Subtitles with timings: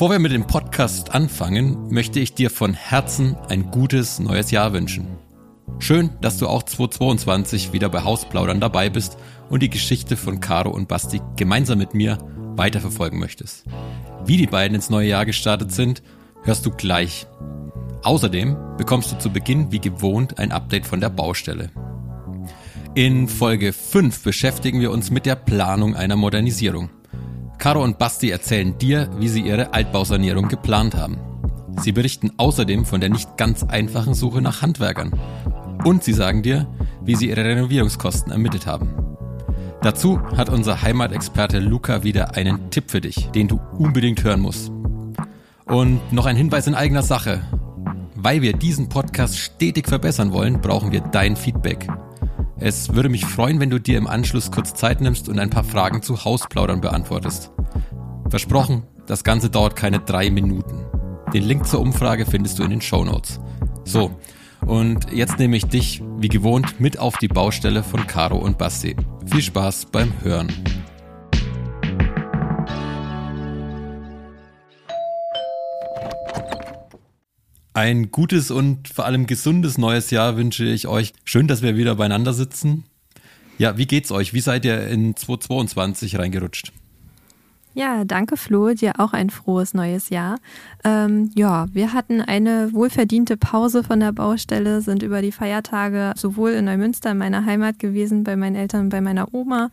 [0.00, 4.72] Bevor wir mit dem Podcast anfangen, möchte ich dir von Herzen ein gutes neues Jahr
[4.72, 5.06] wünschen.
[5.78, 9.18] Schön, dass du auch 2022 wieder bei Hausplaudern dabei bist
[9.50, 12.16] und die Geschichte von Caro und Basti gemeinsam mit mir
[12.56, 13.66] weiterverfolgen möchtest.
[14.24, 16.02] Wie die beiden ins neue Jahr gestartet sind,
[16.44, 17.26] hörst du gleich.
[18.02, 21.68] Außerdem bekommst du zu Beginn wie gewohnt ein Update von der Baustelle.
[22.94, 26.88] In Folge 5 beschäftigen wir uns mit der Planung einer Modernisierung.
[27.60, 31.18] Caro und Basti erzählen dir, wie sie ihre Altbausanierung geplant haben.
[31.82, 35.12] Sie berichten außerdem von der nicht ganz einfachen Suche nach Handwerkern.
[35.84, 36.66] Und sie sagen dir,
[37.04, 38.94] wie sie ihre Renovierungskosten ermittelt haben.
[39.82, 44.72] Dazu hat unser Heimatexperte Luca wieder einen Tipp für dich, den du unbedingt hören musst.
[45.66, 47.42] Und noch ein Hinweis in eigener Sache.
[48.14, 51.86] Weil wir diesen Podcast stetig verbessern wollen, brauchen wir dein Feedback.
[52.62, 55.64] Es würde mich freuen, wenn du dir im Anschluss kurz Zeit nimmst und ein paar
[55.64, 57.50] Fragen zu Hausplaudern beantwortest.
[58.28, 60.84] Versprochen, das Ganze dauert keine drei Minuten.
[61.32, 63.40] Den Link zur Umfrage findest du in den Show Notes.
[63.84, 64.10] So,
[64.66, 68.94] und jetzt nehme ich dich, wie gewohnt, mit auf die Baustelle von Caro und Basti.
[69.24, 70.52] Viel Spaß beim Hören.
[77.80, 81.14] Ein gutes und vor allem gesundes neues Jahr wünsche ich euch.
[81.24, 82.84] Schön, dass wir wieder beieinander sitzen.
[83.56, 84.34] Ja, wie geht's euch?
[84.34, 86.74] Wie seid ihr in 2022 reingerutscht?
[87.72, 90.40] Ja, danke Flo, dir auch ein frohes neues Jahr.
[90.84, 96.50] Ähm, ja, wir hatten eine wohlverdiente Pause von der Baustelle, sind über die Feiertage sowohl
[96.50, 99.70] in Neumünster, in meiner Heimat gewesen, bei meinen Eltern bei meiner Oma,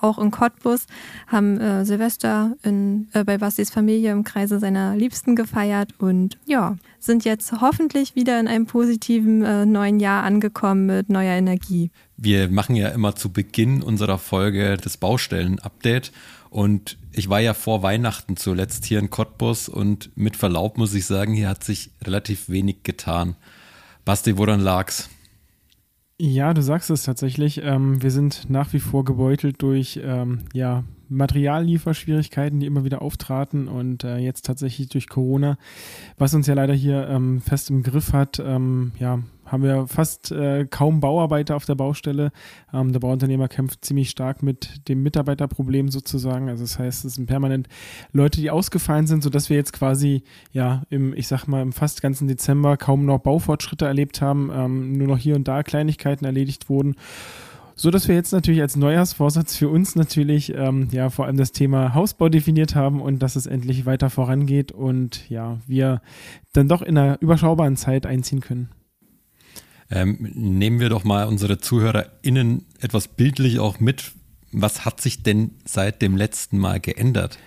[0.00, 0.86] auch in Cottbus,
[1.26, 6.76] haben äh, Silvester in, äh, bei Bastis Familie im Kreise seiner Liebsten gefeiert und ja,
[7.00, 11.90] sind jetzt hoffentlich wieder in einem positiven äh, neuen Jahr angekommen mit neuer Energie.
[12.16, 16.12] Wir machen ja immer zu Beginn unserer Folge das Baustellen-Update
[16.50, 21.06] und ich war ja vor Weihnachten zuletzt hier in Cottbus und mit Verlaub muss ich
[21.06, 23.36] sagen, hier hat sich relativ wenig getan.
[24.04, 25.08] Basti, woran lag's?
[26.18, 27.62] Ja, du sagst es tatsächlich.
[27.62, 33.68] Ähm, wir sind nach wie vor gebeutelt durch ähm, ja, Materiallieferschwierigkeiten, die immer wieder auftraten
[33.68, 35.58] und äh, jetzt tatsächlich durch Corona,
[36.16, 40.30] was uns ja leider hier ähm, fest im Griff hat, ähm, ja, haben wir fast
[40.30, 42.30] äh, kaum Bauarbeiter auf der Baustelle.
[42.72, 46.48] Ähm, der Bauunternehmer kämpft ziemlich stark mit dem Mitarbeiterproblem sozusagen.
[46.48, 47.68] Also das heißt, es sind permanent
[48.12, 50.22] Leute, die ausgefallen sind, sodass wir jetzt quasi
[50.52, 54.92] ja im, ich sag mal, im fast ganzen Dezember kaum noch Baufortschritte erlebt haben, ähm,
[54.96, 56.94] nur noch hier und da Kleinigkeiten erledigt wurden.
[57.80, 61.52] So dass wir jetzt natürlich als Neujahrsvorsatz für uns natürlich ähm, ja vor allem das
[61.52, 66.02] Thema Hausbau definiert haben und dass es endlich weiter vorangeht und ja, wir
[66.52, 68.68] dann doch in einer überschaubaren Zeit einziehen können.
[69.90, 74.12] Ähm, nehmen wir doch mal unsere ZuhörerInnen etwas bildlich auch mit.
[74.52, 77.38] Was hat sich denn seit dem letzten Mal geändert?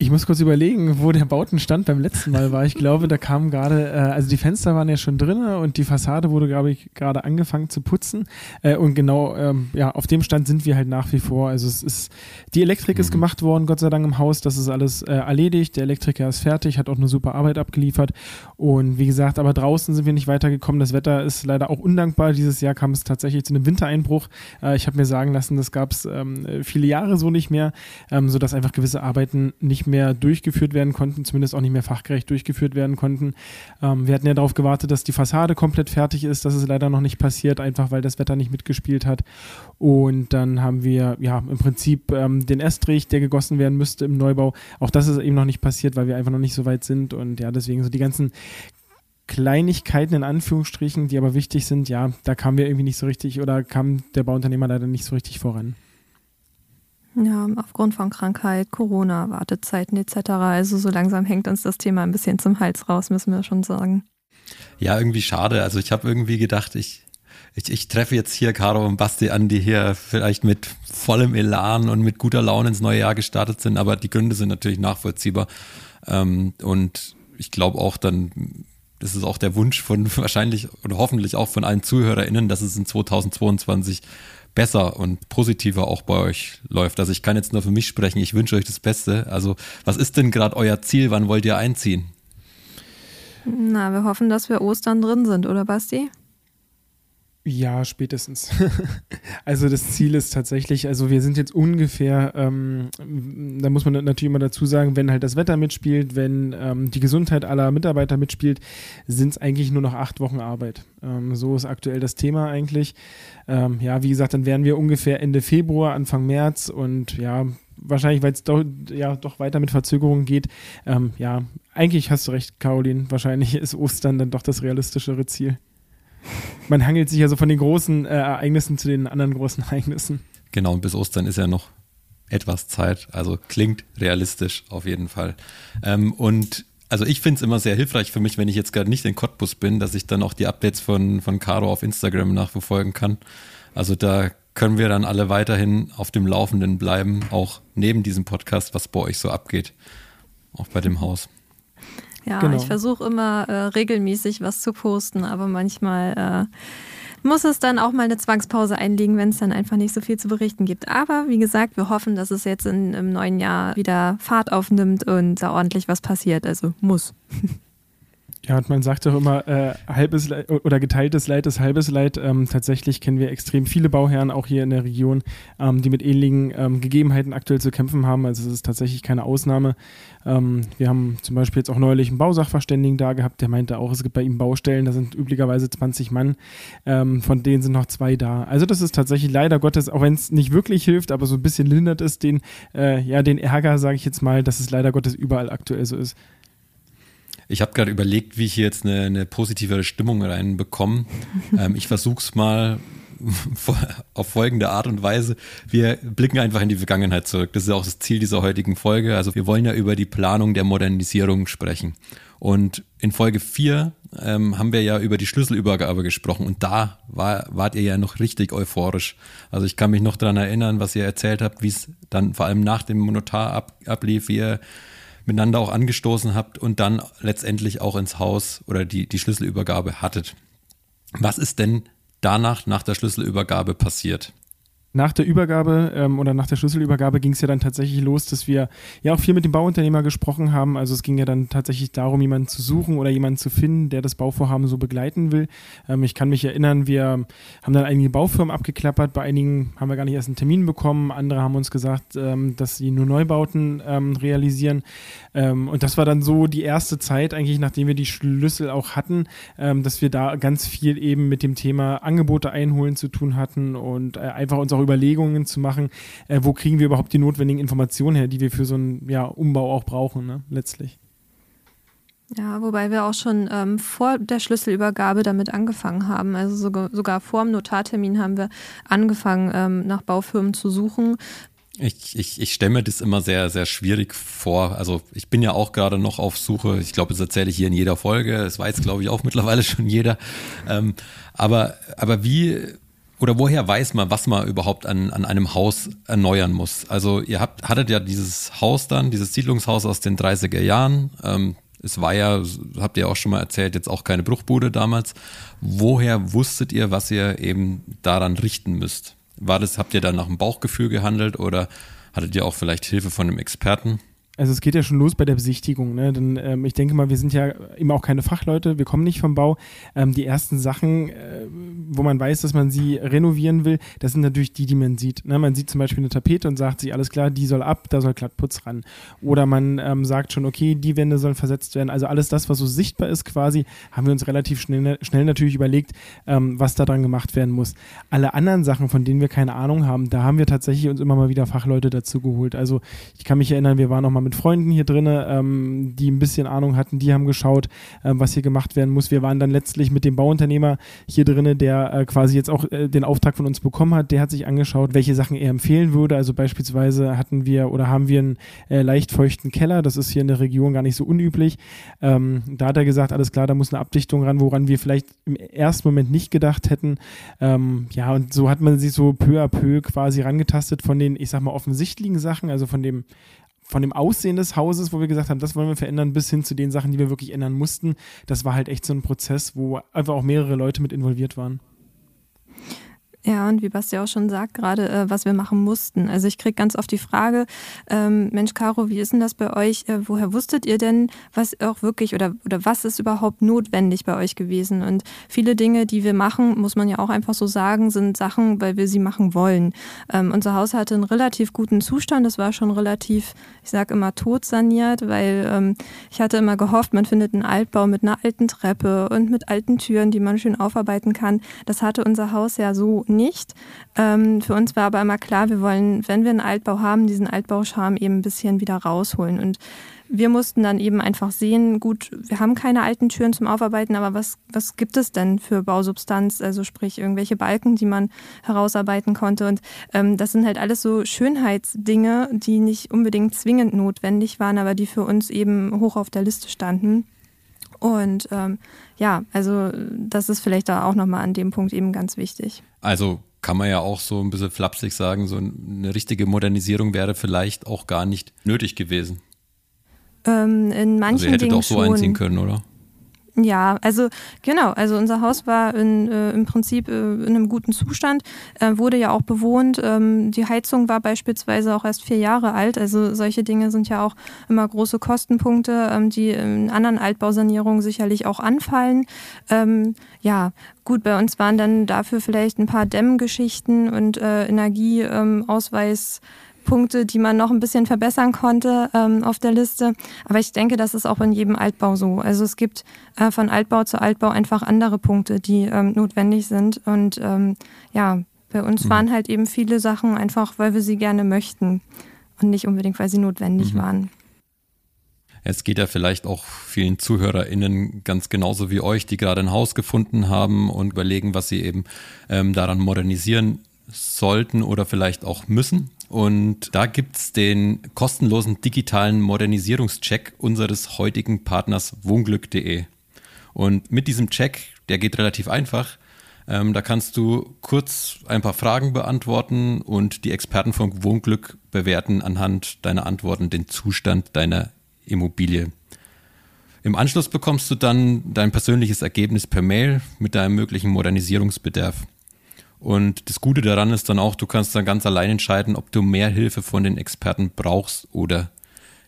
[0.00, 2.64] Ich muss kurz überlegen, wo der Bautenstand beim letzten Mal war.
[2.64, 5.82] Ich glaube, da kam gerade, äh, also die Fenster waren ja schon drin und die
[5.82, 8.28] Fassade wurde, glaube ich, gerade angefangen zu putzen.
[8.62, 11.48] Äh, und genau, ähm, ja, auf dem Stand sind wir halt nach wie vor.
[11.48, 12.12] Also es ist,
[12.54, 13.00] die Elektrik mhm.
[13.00, 14.40] ist gemacht worden, Gott sei Dank im Haus.
[14.40, 15.74] Das ist alles äh, erledigt.
[15.74, 18.12] Der Elektriker ist fertig, hat auch eine super Arbeit abgeliefert.
[18.56, 20.78] Und wie gesagt, aber draußen sind wir nicht weitergekommen.
[20.78, 22.34] Das Wetter ist leider auch undankbar.
[22.34, 24.28] Dieses Jahr kam es tatsächlich zu einem Wintereinbruch.
[24.62, 27.72] Äh, ich habe mir sagen lassen, das gab es ähm, viele Jahre so nicht mehr,
[28.12, 32.28] ähm, sodass einfach gewisse Arbeiten nicht mehr durchgeführt werden konnten, zumindest auch nicht mehr fachgerecht
[32.30, 33.34] durchgeführt werden konnten.
[33.82, 36.44] Ähm, wir hatten ja darauf gewartet, dass die Fassade komplett fertig ist.
[36.44, 39.22] Das ist leider noch nicht passiert, einfach weil das Wetter nicht mitgespielt hat.
[39.78, 44.16] Und dann haben wir ja im Prinzip ähm, den Estrich, der gegossen werden müsste im
[44.16, 44.54] Neubau.
[44.80, 47.14] Auch das ist eben noch nicht passiert, weil wir einfach noch nicht so weit sind.
[47.14, 48.32] Und ja, deswegen so die ganzen
[49.28, 53.40] Kleinigkeiten in Anführungsstrichen, die aber wichtig sind, ja, da kamen wir irgendwie nicht so richtig
[53.40, 55.76] oder kam der Bauunternehmer leider nicht so richtig voran.
[57.24, 60.30] Ja, aufgrund von Krankheit, Corona, Wartezeiten etc.
[60.30, 63.64] Also so langsam hängt uns das Thema ein bisschen zum Hals raus, müssen wir schon
[63.64, 64.04] sagen.
[64.78, 65.62] Ja, irgendwie schade.
[65.62, 67.02] Also ich habe irgendwie gedacht, ich,
[67.54, 71.88] ich, ich treffe jetzt hier Caro und Basti an, die hier vielleicht mit vollem Elan
[71.88, 75.48] und mit guter Laune ins neue Jahr gestartet sind, aber die Gründe sind natürlich nachvollziehbar.
[76.06, 78.30] Ähm, und ich glaube auch dann,
[79.00, 82.76] das ist auch der Wunsch von wahrscheinlich oder hoffentlich auch von allen ZuhörerInnen, dass es
[82.76, 84.02] in 2022
[84.58, 86.98] besser und positiver auch bei euch läuft.
[86.98, 89.28] Also ich kann jetzt nur für mich sprechen, ich wünsche euch das Beste.
[89.30, 91.12] Also was ist denn gerade euer Ziel?
[91.12, 92.06] Wann wollt ihr einziehen?
[93.44, 96.10] Na, wir hoffen, dass wir Ostern drin sind, oder Basti?
[97.48, 98.50] Ja, spätestens.
[99.46, 104.24] also das Ziel ist tatsächlich, also wir sind jetzt ungefähr, ähm, da muss man natürlich
[104.24, 108.60] immer dazu sagen, wenn halt das Wetter mitspielt, wenn ähm, die Gesundheit aller Mitarbeiter mitspielt,
[109.06, 110.84] sind es eigentlich nur noch acht Wochen Arbeit.
[111.02, 112.94] Ähm, so ist aktuell das Thema eigentlich.
[113.46, 117.46] Ähm, ja, wie gesagt, dann wären wir ungefähr Ende Februar, Anfang März und ja,
[117.78, 120.48] wahrscheinlich, weil es doch, ja, doch weiter mit Verzögerungen geht.
[120.84, 123.06] Ähm, ja, eigentlich hast du recht, Caroline.
[123.08, 125.56] Wahrscheinlich ist Ostern dann doch das realistischere Ziel.
[126.68, 130.20] Man hangelt sich also von den großen äh, Ereignissen zu den anderen großen Ereignissen.
[130.52, 131.68] Genau, und bis Ostern ist ja noch
[132.30, 133.08] etwas Zeit.
[133.12, 135.34] Also klingt realistisch auf jeden Fall.
[135.82, 138.88] Ähm, und also ich finde es immer sehr hilfreich für mich, wenn ich jetzt gerade
[138.88, 142.32] nicht in Cottbus bin, dass ich dann auch die Updates von, von Caro auf Instagram
[142.34, 143.18] nachverfolgen kann.
[143.74, 148.74] Also da können wir dann alle weiterhin auf dem Laufenden bleiben, auch neben diesem Podcast,
[148.74, 149.72] was bei euch so abgeht.
[150.52, 151.28] Auch bei dem Haus.
[152.24, 152.56] Ja, genau.
[152.56, 157.92] ich versuche immer äh, regelmäßig was zu posten, aber manchmal äh, muss es dann auch
[157.92, 160.88] mal eine Zwangspause einlegen, wenn es dann einfach nicht so viel zu berichten gibt.
[160.88, 165.06] Aber wie gesagt, wir hoffen, dass es jetzt in, im neuen Jahr wieder Fahrt aufnimmt
[165.06, 166.46] und da ordentlich was passiert.
[166.46, 167.14] Also muss.
[168.48, 172.16] Ja, und man sagt doch immer, äh, halbes Leid oder geteiltes Leid ist halbes Leid.
[172.16, 175.22] Ähm, tatsächlich kennen wir extrem viele Bauherren, auch hier in der Region,
[175.58, 178.24] ähm, die mit ähnlichen ähm, Gegebenheiten aktuell zu kämpfen haben.
[178.24, 179.76] Also es ist tatsächlich keine Ausnahme.
[180.24, 183.92] Ähm, wir haben zum Beispiel jetzt auch neulich einen Bausachverständigen da gehabt, der meinte auch,
[183.92, 186.36] es gibt bei ihm Baustellen, da sind üblicherweise 20 Mann,
[186.86, 188.44] ähm, von denen sind noch zwei da.
[188.44, 191.42] Also das ist tatsächlich leider Gottes, auch wenn es nicht wirklich hilft, aber so ein
[191.42, 192.40] bisschen lindert es den,
[192.74, 195.98] äh, ja, den Ärger, sage ich jetzt mal, dass es leider Gottes überall aktuell so
[195.98, 196.16] ist.
[197.48, 201.06] Ich habe gerade überlegt, wie ich hier jetzt eine, eine positivere Stimmung reinbekomme.
[201.58, 202.78] ähm, ich versuche es mal
[204.14, 205.36] auf folgende Art und Weise.
[205.68, 207.52] Wir blicken einfach in die Vergangenheit zurück.
[207.52, 209.16] Das ist auch das Ziel dieser heutigen Folge.
[209.16, 211.94] Also wir wollen ja über die Planung der Modernisierung sprechen.
[212.38, 217.46] Und in Folge 4 ähm, haben wir ja über die Schlüsselübergabe gesprochen und da war,
[217.50, 219.16] wart ihr ja noch richtig euphorisch.
[219.50, 222.46] Also ich kann mich noch daran erinnern, was ihr erzählt habt, wie es dann vor
[222.46, 224.60] allem nach dem Monotar ab, ablief, wie ihr
[225.28, 230.34] miteinander auch angestoßen habt und dann letztendlich auch ins Haus oder die, die Schlüsselübergabe hattet.
[231.12, 231.84] Was ist denn
[232.20, 234.32] danach, nach der Schlüsselübergabe passiert?
[234.92, 238.48] Nach der Übergabe ähm, oder nach der Schlüsselübergabe ging es ja dann tatsächlich los, dass
[238.48, 238.68] wir
[239.02, 240.76] ja auch viel mit dem Bauunternehmer gesprochen haben.
[240.78, 244.00] Also es ging ja dann tatsächlich darum, jemanden zu suchen oder jemanden zu finden, der
[244.00, 245.48] das Bauvorhaben so begleiten will.
[245.88, 247.26] Ähm, ich kann mich erinnern, wir
[247.62, 249.12] haben dann einige Baufirmen abgeklappert.
[249.12, 251.12] Bei einigen haben wir gar nicht erst einen Termin bekommen.
[251.12, 254.82] Andere haben uns gesagt, ähm, dass sie nur Neubauten ähm, realisieren.
[255.34, 258.96] Ähm, und das war dann so die erste Zeit eigentlich, nachdem wir die Schlüssel auch
[258.96, 259.24] hatten,
[259.58, 263.76] ähm, dass wir da ganz viel eben mit dem Thema Angebote einholen zu tun hatten
[263.76, 265.90] und äh, einfach uns auch auch Überlegungen zu machen,
[266.28, 269.24] äh, wo kriegen wir überhaupt die notwendigen Informationen her, die wir für so einen ja,
[269.24, 270.98] Umbau auch brauchen, ne, letztlich.
[272.36, 276.36] Ja, wobei wir auch schon ähm, vor der Schlüsselübergabe damit angefangen haben.
[276.36, 278.50] Also sogar, sogar vor dem Notartermin haben wir
[278.86, 281.16] angefangen, ähm, nach Baufirmen zu suchen.
[281.78, 284.76] Ich, ich, ich stelle mir das immer sehr, sehr schwierig vor.
[284.76, 286.78] Also ich bin ja auch gerade noch auf Suche.
[286.80, 288.36] Ich glaube, das erzähle ich hier in jeder Folge.
[288.36, 290.18] Das weiß, glaube ich, auch mittlerweile schon jeder.
[290.68, 290.94] Ähm,
[291.32, 292.58] aber, aber wie
[293.20, 296.88] oder woher weiß man, was man überhaupt an, an einem Haus erneuern muss?
[296.88, 301.10] Also ihr habt, hattet ja dieses Haus dann, dieses Siedlungshaus aus den 30er Jahren.
[301.22, 302.42] Ähm, es war ja,
[302.78, 305.14] habt ihr auch schon mal erzählt, jetzt auch keine Bruchbude damals.
[305.60, 309.16] Woher wusstet ihr, was ihr eben daran richten müsst?
[309.36, 311.68] War das, habt ihr dann nach dem Bauchgefühl gehandelt oder
[312.12, 314.00] hattet ihr auch vielleicht Hilfe von einem Experten?
[314.38, 315.96] Also es geht ja schon los bei der Besichtigung.
[315.96, 316.12] Ne?
[316.12, 319.20] Denn ähm, ich denke mal, wir sind ja immer auch keine Fachleute, wir kommen nicht
[319.20, 319.56] vom Bau.
[319.96, 321.46] Ähm, die ersten Sachen, äh,
[321.90, 325.24] wo man weiß, dass man sie renovieren will, das sind natürlich die, die man sieht.
[325.24, 325.38] Ne?
[325.38, 328.00] Man sieht zum Beispiel eine Tapete und sagt sich, alles klar, die soll ab, da
[328.00, 328.84] soll Glattputz ran.
[329.20, 331.90] Oder man ähm, sagt schon, okay, die Wände sollen versetzt werden.
[331.90, 335.56] Also alles das, was so sichtbar ist quasi, haben wir uns relativ schnell, schnell natürlich
[335.56, 335.92] überlegt,
[336.26, 337.74] ähm, was dran gemacht werden muss.
[338.08, 341.16] Alle anderen Sachen, von denen wir keine Ahnung haben, da haben wir tatsächlich uns immer
[341.16, 342.54] mal wieder Fachleute dazu geholt.
[342.54, 342.80] Also
[343.16, 346.10] ich kann mich erinnern, wir waren noch mal mit mit Freunden hier drin, ähm, die
[346.10, 347.68] ein bisschen Ahnung hatten, die haben geschaut,
[348.04, 349.10] ähm, was hier gemacht werden muss.
[349.10, 350.76] Wir waren dann letztlich mit dem Bauunternehmer
[351.08, 354.10] hier drin, der äh, quasi jetzt auch äh, den Auftrag von uns bekommen hat.
[354.10, 356.16] Der hat sich angeschaut, welche Sachen er empfehlen würde.
[356.16, 359.82] Also beispielsweise hatten wir oder haben wir einen äh, leicht feuchten Keller.
[359.82, 361.58] Das ist hier in der Region gar nicht so unüblich.
[362.02, 365.06] Ähm, da hat er gesagt, alles klar, da muss eine Abdichtung ran, woran wir vielleicht
[365.24, 366.98] im ersten Moment nicht gedacht hätten.
[367.40, 371.16] Ähm, ja, und so hat man sich so peu à peu quasi rangetastet von den,
[371.16, 373.04] ich sag mal, offensichtlichen Sachen, also von dem
[373.68, 376.42] von dem Aussehen des Hauses, wo wir gesagt haben, das wollen wir verändern, bis hin
[376.42, 377.96] zu den Sachen, die wir wirklich ändern mussten.
[378.26, 381.60] Das war halt echt so ein Prozess, wo einfach auch mehrere Leute mit involviert waren.
[383.28, 386.08] Ja, und wie Basti auch schon sagt, gerade äh, was wir machen mussten.
[386.08, 387.44] Also ich kriege ganz oft die Frage,
[387.90, 389.84] ähm, Mensch, Caro, wie ist denn das bei euch?
[389.86, 394.16] Äh, woher wusstet ihr denn, was auch wirklich oder, oder was ist überhaupt notwendig bei
[394.16, 394.80] euch gewesen?
[394.80, 398.62] Und viele Dinge, die wir machen, muss man ja auch einfach so sagen, sind Sachen,
[398.62, 399.74] weil wir sie machen wollen.
[400.10, 402.24] Ähm, unser Haus hatte einen relativ guten Zustand.
[402.24, 405.74] Das war schon relativ, ich sage immer, tot saniert, weil ähm,
[406.10, 409.76] ich hatte immer gehofft, man findet einen Altbau mit einer alten Treppe und mit alten
[409.76, 411.42] Türen, die man schön aufarbeiten kann.
[411.66, 413.54] Das hatte unser Haus ja so nicht nicht.
[413.96, 417.26] Ähm, für uns war aber immer klar, wir wollen, wenn wir einen Altbau haben, diesen
[417.26, 419.38] Altbauscham eben ein bisschen wieder rausholen.
[419.40, 419.58] Und
[420.08, 424.14] wir mussten dann eben einfach sehen, gut, wir haben keine alten Türen zum Aufarbeiten, aber
[424.14, 428.08] was, was gibt es denn für Bausubstanz, also sprich irgendwelche Balken, die man
[428.42, 429.46] herausarbeiten konnte.
[429.46, 429.60] Und
[429.92, 434.86] ähm, das sind halt alles so Schönheitsdinge, die nicht unbedingt zwingend notwendig waren, aber die
[434.86, 437.04] für uns eben hoch auf der Liste standen.
[437.78, 438.58] Und ähm,
[438.96, 442.62] ja, also das ist vielleicht da auch nochmal an dem Punkt eben ganz wichtig.
[442.80, 447.14] Also kann man ja auch so ein bisschen flapsig sagen, so eine richtige Modernisierung wäre
[447.14, 449.20] vielleicht auch gar nicht nötig gewesen.
[450.24, 451.92] Ähm, in manchen also ihr hättet Dingen auch so schon.
[451.92, 452.62] einziehen können, oder?
[453.40, 454.08] Ja, also
[454.42, 458.22] genau, also unser Haus war in, äh, im Prinzip äh, in einem guten Zustand,
[458.58, 459.80] äh, wurde ja auch bewohnt.
[459.82, 462.78] Ähm, die Heizung war beispielsweise auch erst vier Jahre alt.
[462.78, 464.16] Also solche Dinge sind ja auch
[464.48, 469.06] immer große Kostenpunkte, ähm, die in anderen Altbausanierungen sicherlich auch anfallen.
[469.50, 470.50] Ähm, ja,
[470.84, 476.20] gut, bei uns waren dann dafür vielleicht ein paar Dämmgeschichten und äh, Energieausweis.
[476.68, 479.94] Punkte, die man noch ein bisschen verbessern konnte ähm, auf der Liste.
[480.26, 482.18] Aber ich denke, das ist auch in jedem Altbau so.
[482.18, 482.84] Also es gibt
[483.16, 486.82] äh, von Altbau zu Altbau einfach andere Punkte, die ähm, notwendig sind.
[486.84, 487.56] Und ähm,
[487.94, 488.22] ja,
[488.52, 488.90] bei uns mhm.
[488.90, 491.80] waren halt eben viele Sachen einfach, weil wir sie gerne möchten
[492.42, 493.78] und nicht unbedingt, weil sie notwendig mhm.
[493.78, 494.10] waren.
[495.44, 499.74] Es geht ja vielleicht auch vielen ZuhörerInnen ganz genauso wie euch, die gerade ein Haus
[499.74, 501.84] gefunden haben und überlegen, was sie eben
[502.28, 503.60] ähm, daran modernisieren
[503.90, 505.90] sollten oder vielleicht auch müssen.
[506.08, 512.84] Und da gibt's den kostenlosen digitalen Modernisierungscheck unseres heutigen Partners wohnglück.de.
[513.52, 515.98] Und mit diesem Check, der geht relativ einfach,
[516.46, 522.22] ähm, da kannst du kurz ein paar Fragen beantworten und die Experten von Wohnglück bewerten
[522.22, 524.70] anhand deiner Antworten den Zustand deiner
[525.04, 525.70] Immobilie.
[526.82, 532.06] Im Anschluss bekommst du dann dein persönliches Ergebnis per Mail mit deinem möglichen Modernisierungsbedarf.
[532.80, 536.02] Und das Gute daran ist dann auch, du kannst dann ganz allein entscheiden, ob du
[536.02, 538.50] mehr Hilfe von den Experten brauchst oder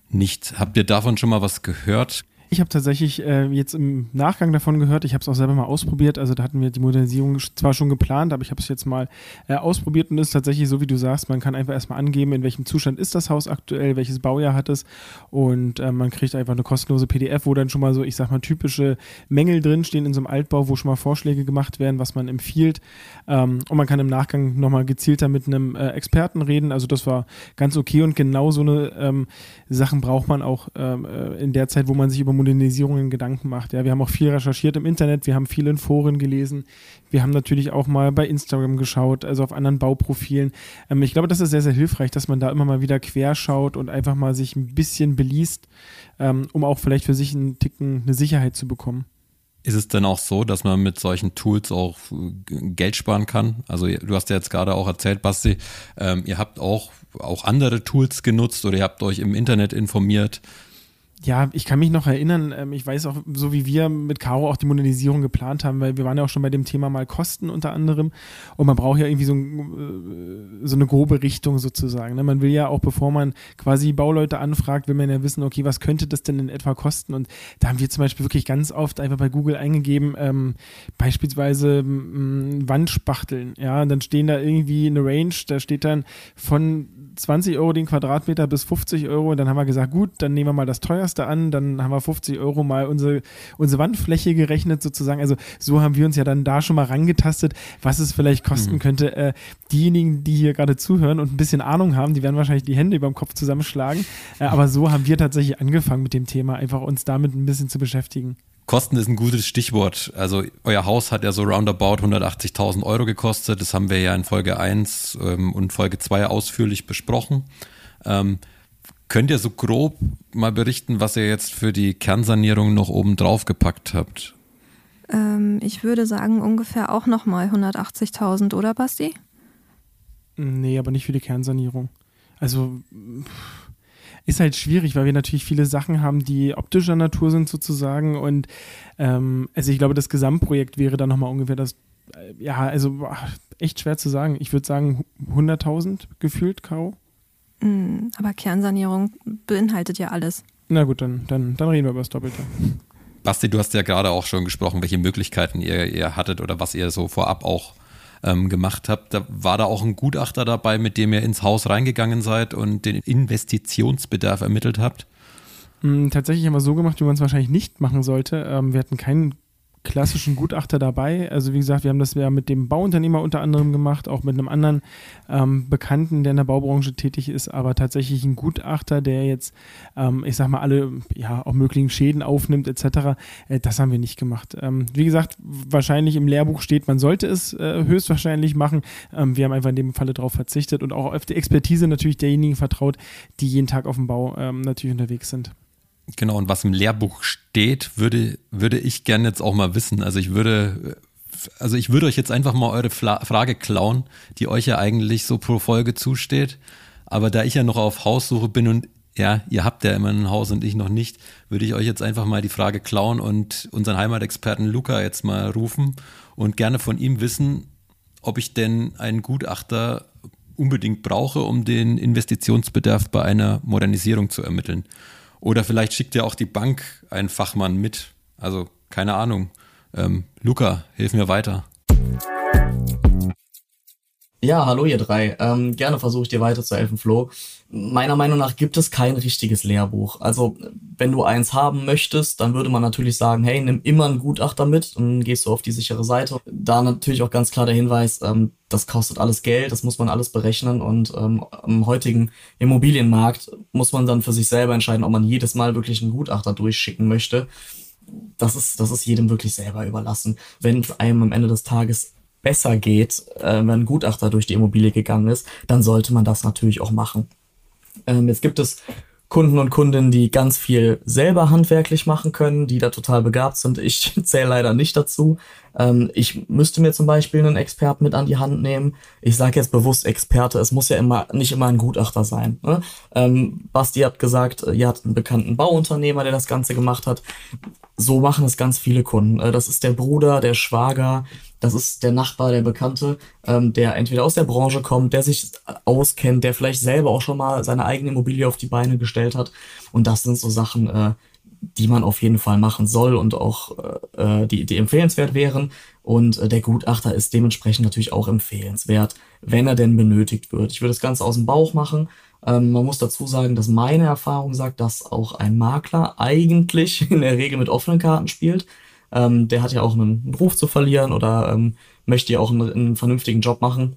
[0.09, 0.59] nicht.
[0.59, 2.25] Habt ihr davon schon mal was gehört?
[2.53, 5.67] Ich habe tatsächlich äh, jetzt im Nachgang davon gehört, ich habe es auch selber mal
[5.67, 8.87] ausprobiert, also da hatten wir die Modernisierung zwar schon geplant, aber ich habe es jetzt
[8.87, 9.09] mal
[9.47, 12.43] äh, ausprobiert und ist tatsächlich so, wie du sagst, man kann einfach erstmal angeben, in
[12.43, 14.85] welchem Zustand ist das Haus aktuell, welches Baujahr hat es
[15.31, 18.33] und äh, man kriegt einfach eine kostenlose PDF, wo dann schon mal so, ich sag
[18.33, 18.97] mal, typische
[19.29, 22.81] Mängel drinstehen in so einem Altbau, wo schon mal Vorschläge gemacht werden, was man empfiehlt
[23.29, 27.07] ähm, und man kann im Nachgang nochmal gezielter mit einem äh, Experten reden, also das
[27.07, 29.29] war ganz okay und genau so eine ähm,
[29.69, 33.51] Sachen braucht man auch ähm, äh, in der Zeit, wo man sich über Modernisierungen Gedanken
[33.51, 33.75] macht.
[33.75, 36.65] Ja, wir haben auch viel recherchiert im Internet, wir haben viel in Foren gelesen,
[37.11, 40.53] wir haben natürlich auch mal bei Instagram geschaut, also auf anderen Bauprofilen.
[40.89, 43.77] Ähm, ich glaube, das ist sehr, sehr hilfreich, dass man da immer mal wieder querschaut
[43.77, 45.69] und einfach mal sich ein bisschen beliest,
[46.19, 49.05] ähm, um auch vielleicht für sich einen Ticken eine Sicherheit zu bekommen.
[49.63, 51.99] Ist es denn auch so, dass man mit solchen Tools auch
[52.47, 53.57] Geld sparen kann?
[53.69, 55.59] Also du hast ja jetzt gerade auch erzählt, Basti,
[55.99, 60.41] ähm, ihr habt auch, auch andere Tools genutzt oder ihr habt euch im Internet informiert.
[61.23, 64.49] Ja, ich kann mich noch erinnern, ähm, ich weiß auch, so wie wir mit Caro
[64.49, 67.05] auch die Modernisierung geplant haben, weil wir waren ja auch schon bei dem Thema mal
[67.05, 68.11] Kosten unter anderem
[68.57, 72.15] und man braucht ja irgendwie so, äh, so eine grobe Richtung sozusagen.
[72.15, 72.23] Ne?
[72.23, 75.79] Man will ja auch, bevor man quasi Bauleute anfragt, will man ja wissen, okay, was
[75.79, 77.13] könnte das denn in etwa kosten?
[77.13, 80.55] Und da haben wir zum Beispiel wirklich ganz oft einfach bei Google eingegeben, ähm,
[80.97, 86.89] beispielsweise ähm, Wandspachteln, ja, und dann stehen da irgendwie eine Range, da steht dann von
[87.17, 90.49] 20 Euro den Quadratmeter bis 50 Euro und dann haben wir gesagt, gut, dann nehmen
[90.49, 93.23] wir mal das teuerste teuerste an, dann haben wir 50 Euro mal unsere,
[93.59, 95.21] unsere Wandfläche gerechnet sozusagen.
[95.21, 98.75] Also so haben wir uns ja dann da schon mal rangetastet, was es vielleicht kosten
[98.75, 98.79] mhm.
[98.79, 99.17] könnte.
[99.17, 99.33] Äh,
[99.73, 102.97] diejenigen, die hier gerade zuhören und ein bisschen Ahnung haben, die werden wahrscheinlich die Hände
[102.97, 104.05] über dem Kopf zusammenschlagen.
[104.39, 107.69] Äh, aber so haben wir tatsächlich angefangen mit dem Thema, einfach uns damit ein bisschen
[107.69, 108.37] zu beschäftigen.
[108.67, 110.13] Kosten ist ein gutes Stichwort.
[110.15, 113.61] Also euer Haus hat ja so roundabout 180.000 Euro gekostet.
[113.61, 117.45] Das haben wir ja in Folge 1 ähm, und Folge 2 ausführlich besprochen.
[118.05, 118.39] Ähm,
[119.11, 119.99] Könnt ihr so grob
[120.33, 124.37] mal berichten, was ihr jetzt für die Kernsanierung noch oben drauf gepackt habt?
[125.09, 129.13] Ähm, ich würde sagen ungefähr auch nochmal 180.000, oder Basti?
[130.37, 131.89] Nee, aber nicht für die Kernsanierung.
[132.39, 132.83] Also
[134.27, 138.17] ist halt schwierig, weil wir natürlich viele Sachen haben, die optischer Natur sind sozusagen.
[138.17, 138.47] Und
[138.97, 141.73] ähm, also ich glaube, das Gesamtprojekt wäre dann nochmal ungefähr das,
[142.15, 143.09] äh, ja, also
[143.59, 144.37] echt schwer zu sagen.
[144.39, 146.97] Ich würde sagen 100.000 gefühlt, Kau.
[147.61, 149.13] Mm, aber Kernsanierung
[149.47, 150.45] beinhaltet ja alles.
[150.69, 152.43] Na gut, dann, dann, dann reden wir über das Doppelte.
[153.23, 156.75] Basti, du hast ja gerade auch schon gesprochen, welche Möglichkeiten ihr, ihr hattet oder was
[156.75, 157.75] ihr so vorab auch
[158.23, 159.15] ähm, gemacht habt.
[159.15, 162.85] Da war da auch ein Gutachter dabei, mit dem ihr ins Haus reingegangen seid und
[162.85, 165.07] den Investitionsbedarf ermittelt habt?
[165.83, 168.47] Mm, tatsächlich haben wir so gemacht, wie man es wahrscheinlich nicht machen sollte.
[168.49, 169.35] Ähm, wir hatten keinen
[169.83, 171.31] klassischen Gutachter dabei.
[171.31, 174.39] Also wie gesagt, wir haben das ja mit dem Bauunternehmer unter anderem gemacht, auch mit
[174.39, 174.83] einem anderen
[175.29, 179.55] ähm, Bekannten, der in der Baubranche tätig ist, aber tatsächlich ein Gutachter, der jetzt,
[179.97, 183.17] ähm, ich sag mal, alle ja auch möglichen Schäden aufnimmt etc.
[183.49, 184.57] Äh, das haben wir nicht gemacht.
[184.61, 188.83] Ähm, wie gesagt, wahrscheinlich im Lehrbuch steht, man sollte es äh, höchstwahrscheinlich machen.
[189.15, 192.19] Ähm, wir haben einfach in dem Falle darauf verzichtet und auch auf die Expertise natürlich
[192.19, 192.97] derjenigen vertraut,
[193.41, 195.53] die jeden Tag auf dem Bau ähm, natürlich unterwegs sind.
[196.17, 200.03] Genau, und was im Lehrbuch steht, würde, würde ich gerne jetzt auch mal wissen.
[200.03, 200.97] Also ich würde,
[201.59, 204.05] also ich würde euch jetzt einfach mal eure Fla Frage klauen,
[204.39, 206.59] die euch ja eigentlich so pro Folge zusteht.
[207.07, 210.31] Aber da ich ja noch auf Haussuche bin und ja, ihr habt ja immer ein
[210.31, 213.69] Haus und ich noch nicht, würde ich euch jetzt einfach mal die Frage klauen und
[213.73, 215.97] unseren Heimatexperten Luca jetzt mal rufen
[216.37, 217.67] und gerne von ihm wissen,
[218.23, 220.07] ob ich denn einen Gutachter
[220.57, 224.85] unbedingt brauche, um den Investitionsbedarf bei einer Modernisierung zu ermitteln.
[225.41, 228.13] Oder vielleicht schickt ja auch die Bank einen Fachmann mit.
[228.37, 229.51] Also keine Ahnung.
[229.95, 231.65] Ähm, Luca, hilf mir weiter.
[234.43, 235.37] Ja, hallo ihr drei.
[235.39, 237.29] Ähm, gerne versuche ich dir weiterzuhelfen, Flo.
[237.69, 240.23] Meiner Meinung nach gibt es kein richtiges Lehrbuch.
[240.23, 240.57] Also,
[240.97, 244.65] wenn du eins haben möchtest, dann würde man natürlich sagen, hey, nimm immer einen Gutachter
[244.65, 246.41] mit und gehst du auf die sichere Seite.
[246.47, 250.09] Da natürlich auch ganz klar der Hinweis, ähm, das kostet alles Geld, das muss man
[250.09, 255.13] alles berechnen und ähm, am heutigen Immobilienmarkt muss man dann für sich selber entscheiden, ob
[255.13, 257.47] man jedes Mal wirklich einen Gutachter durchschicken möchte.
[258.39, 260.37] Das ist, das ist jedem wirklich selber überlassen.
[260.61, 264.93] Wenn einem am Ende des Tages besser geht, äh, wenn ein Gutachter durch die Immobilie
[264.93, 267.29] gegangen ist, dann sollte man das natürlich auch machen.
[268.07, 268.83] Ähm, jetzt gibt es
[269.31, 273.79] Kunden und Kundinnen, die ganz viel selber handwerklich machen können, die da total begabt sind.
[273.79, 275.39] Ich zähle leider nicht dazu.
[275.79, 278.97] Ähm, ich müsste mir zum Beispiel einen Experten mit an die Hand nehmen.
[279.23, 282.59] Ich sage jetzt bewusst Experte, es muss ja immer nicht immer ein Gutachter sein.
[282.63, 282.83] Ne?
[283.15, 287.23] Ähm, Basti hat gesagt, ihr habt einen bekannten Bauunternehmer, der das Ganze gemacht hat.
[287.97, 289.39] So machen es ganz viele Kunden.
[289.39, 291.25] Äh, das ist der Bruder, der Schwager,
[291.61, 295.53] das ist der Nachbar, der Bekannte, ähm, der entweder aus der Branche kommt, der sich
[295.85, 299.53] auskennt, der vielleicht selber auch schon mal seine eigene Immobilie auf die Beine gestellt hat.
[299.93, 301.13] Und das sind so Sachen, äh,
[301.61, 303.77] die man auf jeden Fall machen soll und auch
[304.17, 305.71] äh, äh die, die empfehlenswert wären.
[306.03, 310.73] Und äh, der Gutachter ist dementsprechend natürlich auch empfehlenswert, wenn er denn benötigt wird.
[310.73, 312.09] Ich würde das Ganze aus dem Bauch machen.
[312.47, 317.21] Ähm, man muss dazu sagen, dass meine Erfahrung sagt, dass auch ein Makler eigentlich in
[317.21, 318.67] der Regel mit offenen Karten spielt.
[319.13, 322.73] Ähm, der hat ja auch einen, Ruf zu verlieren oder ähm, möchte ja auch einen,
[322.73, 323.97] einen vernünftigen Job machen.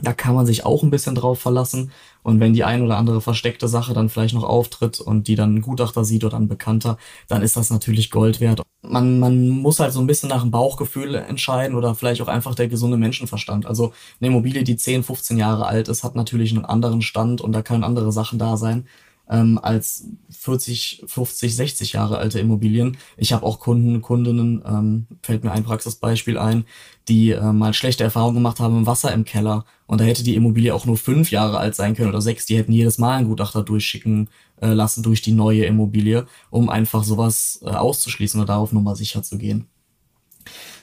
[0.00, 1.90] Da kann man sich auch ein bisschen drauf verlassen.
[2.22, 5.56] Und wenn die ein oder andere versteckte Sache dann vielleicht noch auftritt und die dann
[5.56, 8.62] ein Gutachter sieht oder ein Bekannter, dann ist das natürlich Gold wert.
[8.82, 12.54] Man, man muss halt so ein bisschen nach dem Bauchgefühl entscheiden oder vielleicht auch einfach
[12.54, 13.66] der gesunde Menschenverstand.
[13.66, 17.52] Also eine Immobilie, die 10, 15 Jahre alt ist, hat natürlich einen anderen Stand und
[17.52, 18.86] da können andere Sachen da sein
[19.30, 22.96] ähm, als 40, 50, 60 Jahre alte Immobilien.
[23.16, 26.64] Ich habe auch Kunden, Kundinnen, ähm, fällt mir ein Praxisbeispiel ein,
[27.08, 29.64] die äh, mal schlechte Erfahrungen gemacht haben im Wasser im Keller.
[29.86, 32.46] Und da hätte die Immobilie auch nur fünf Jahre alt sein können oder sechs.
[32.46, 34.28] Die hätten jedes Mal einen Gutachter durchschicken
[34.60, 39.22] äh, lassen durch die neue Immobilie, um einfach sowas äh, auszuschließen oder darauf nochmal sicher
[39.22, 39.66] zu gehen.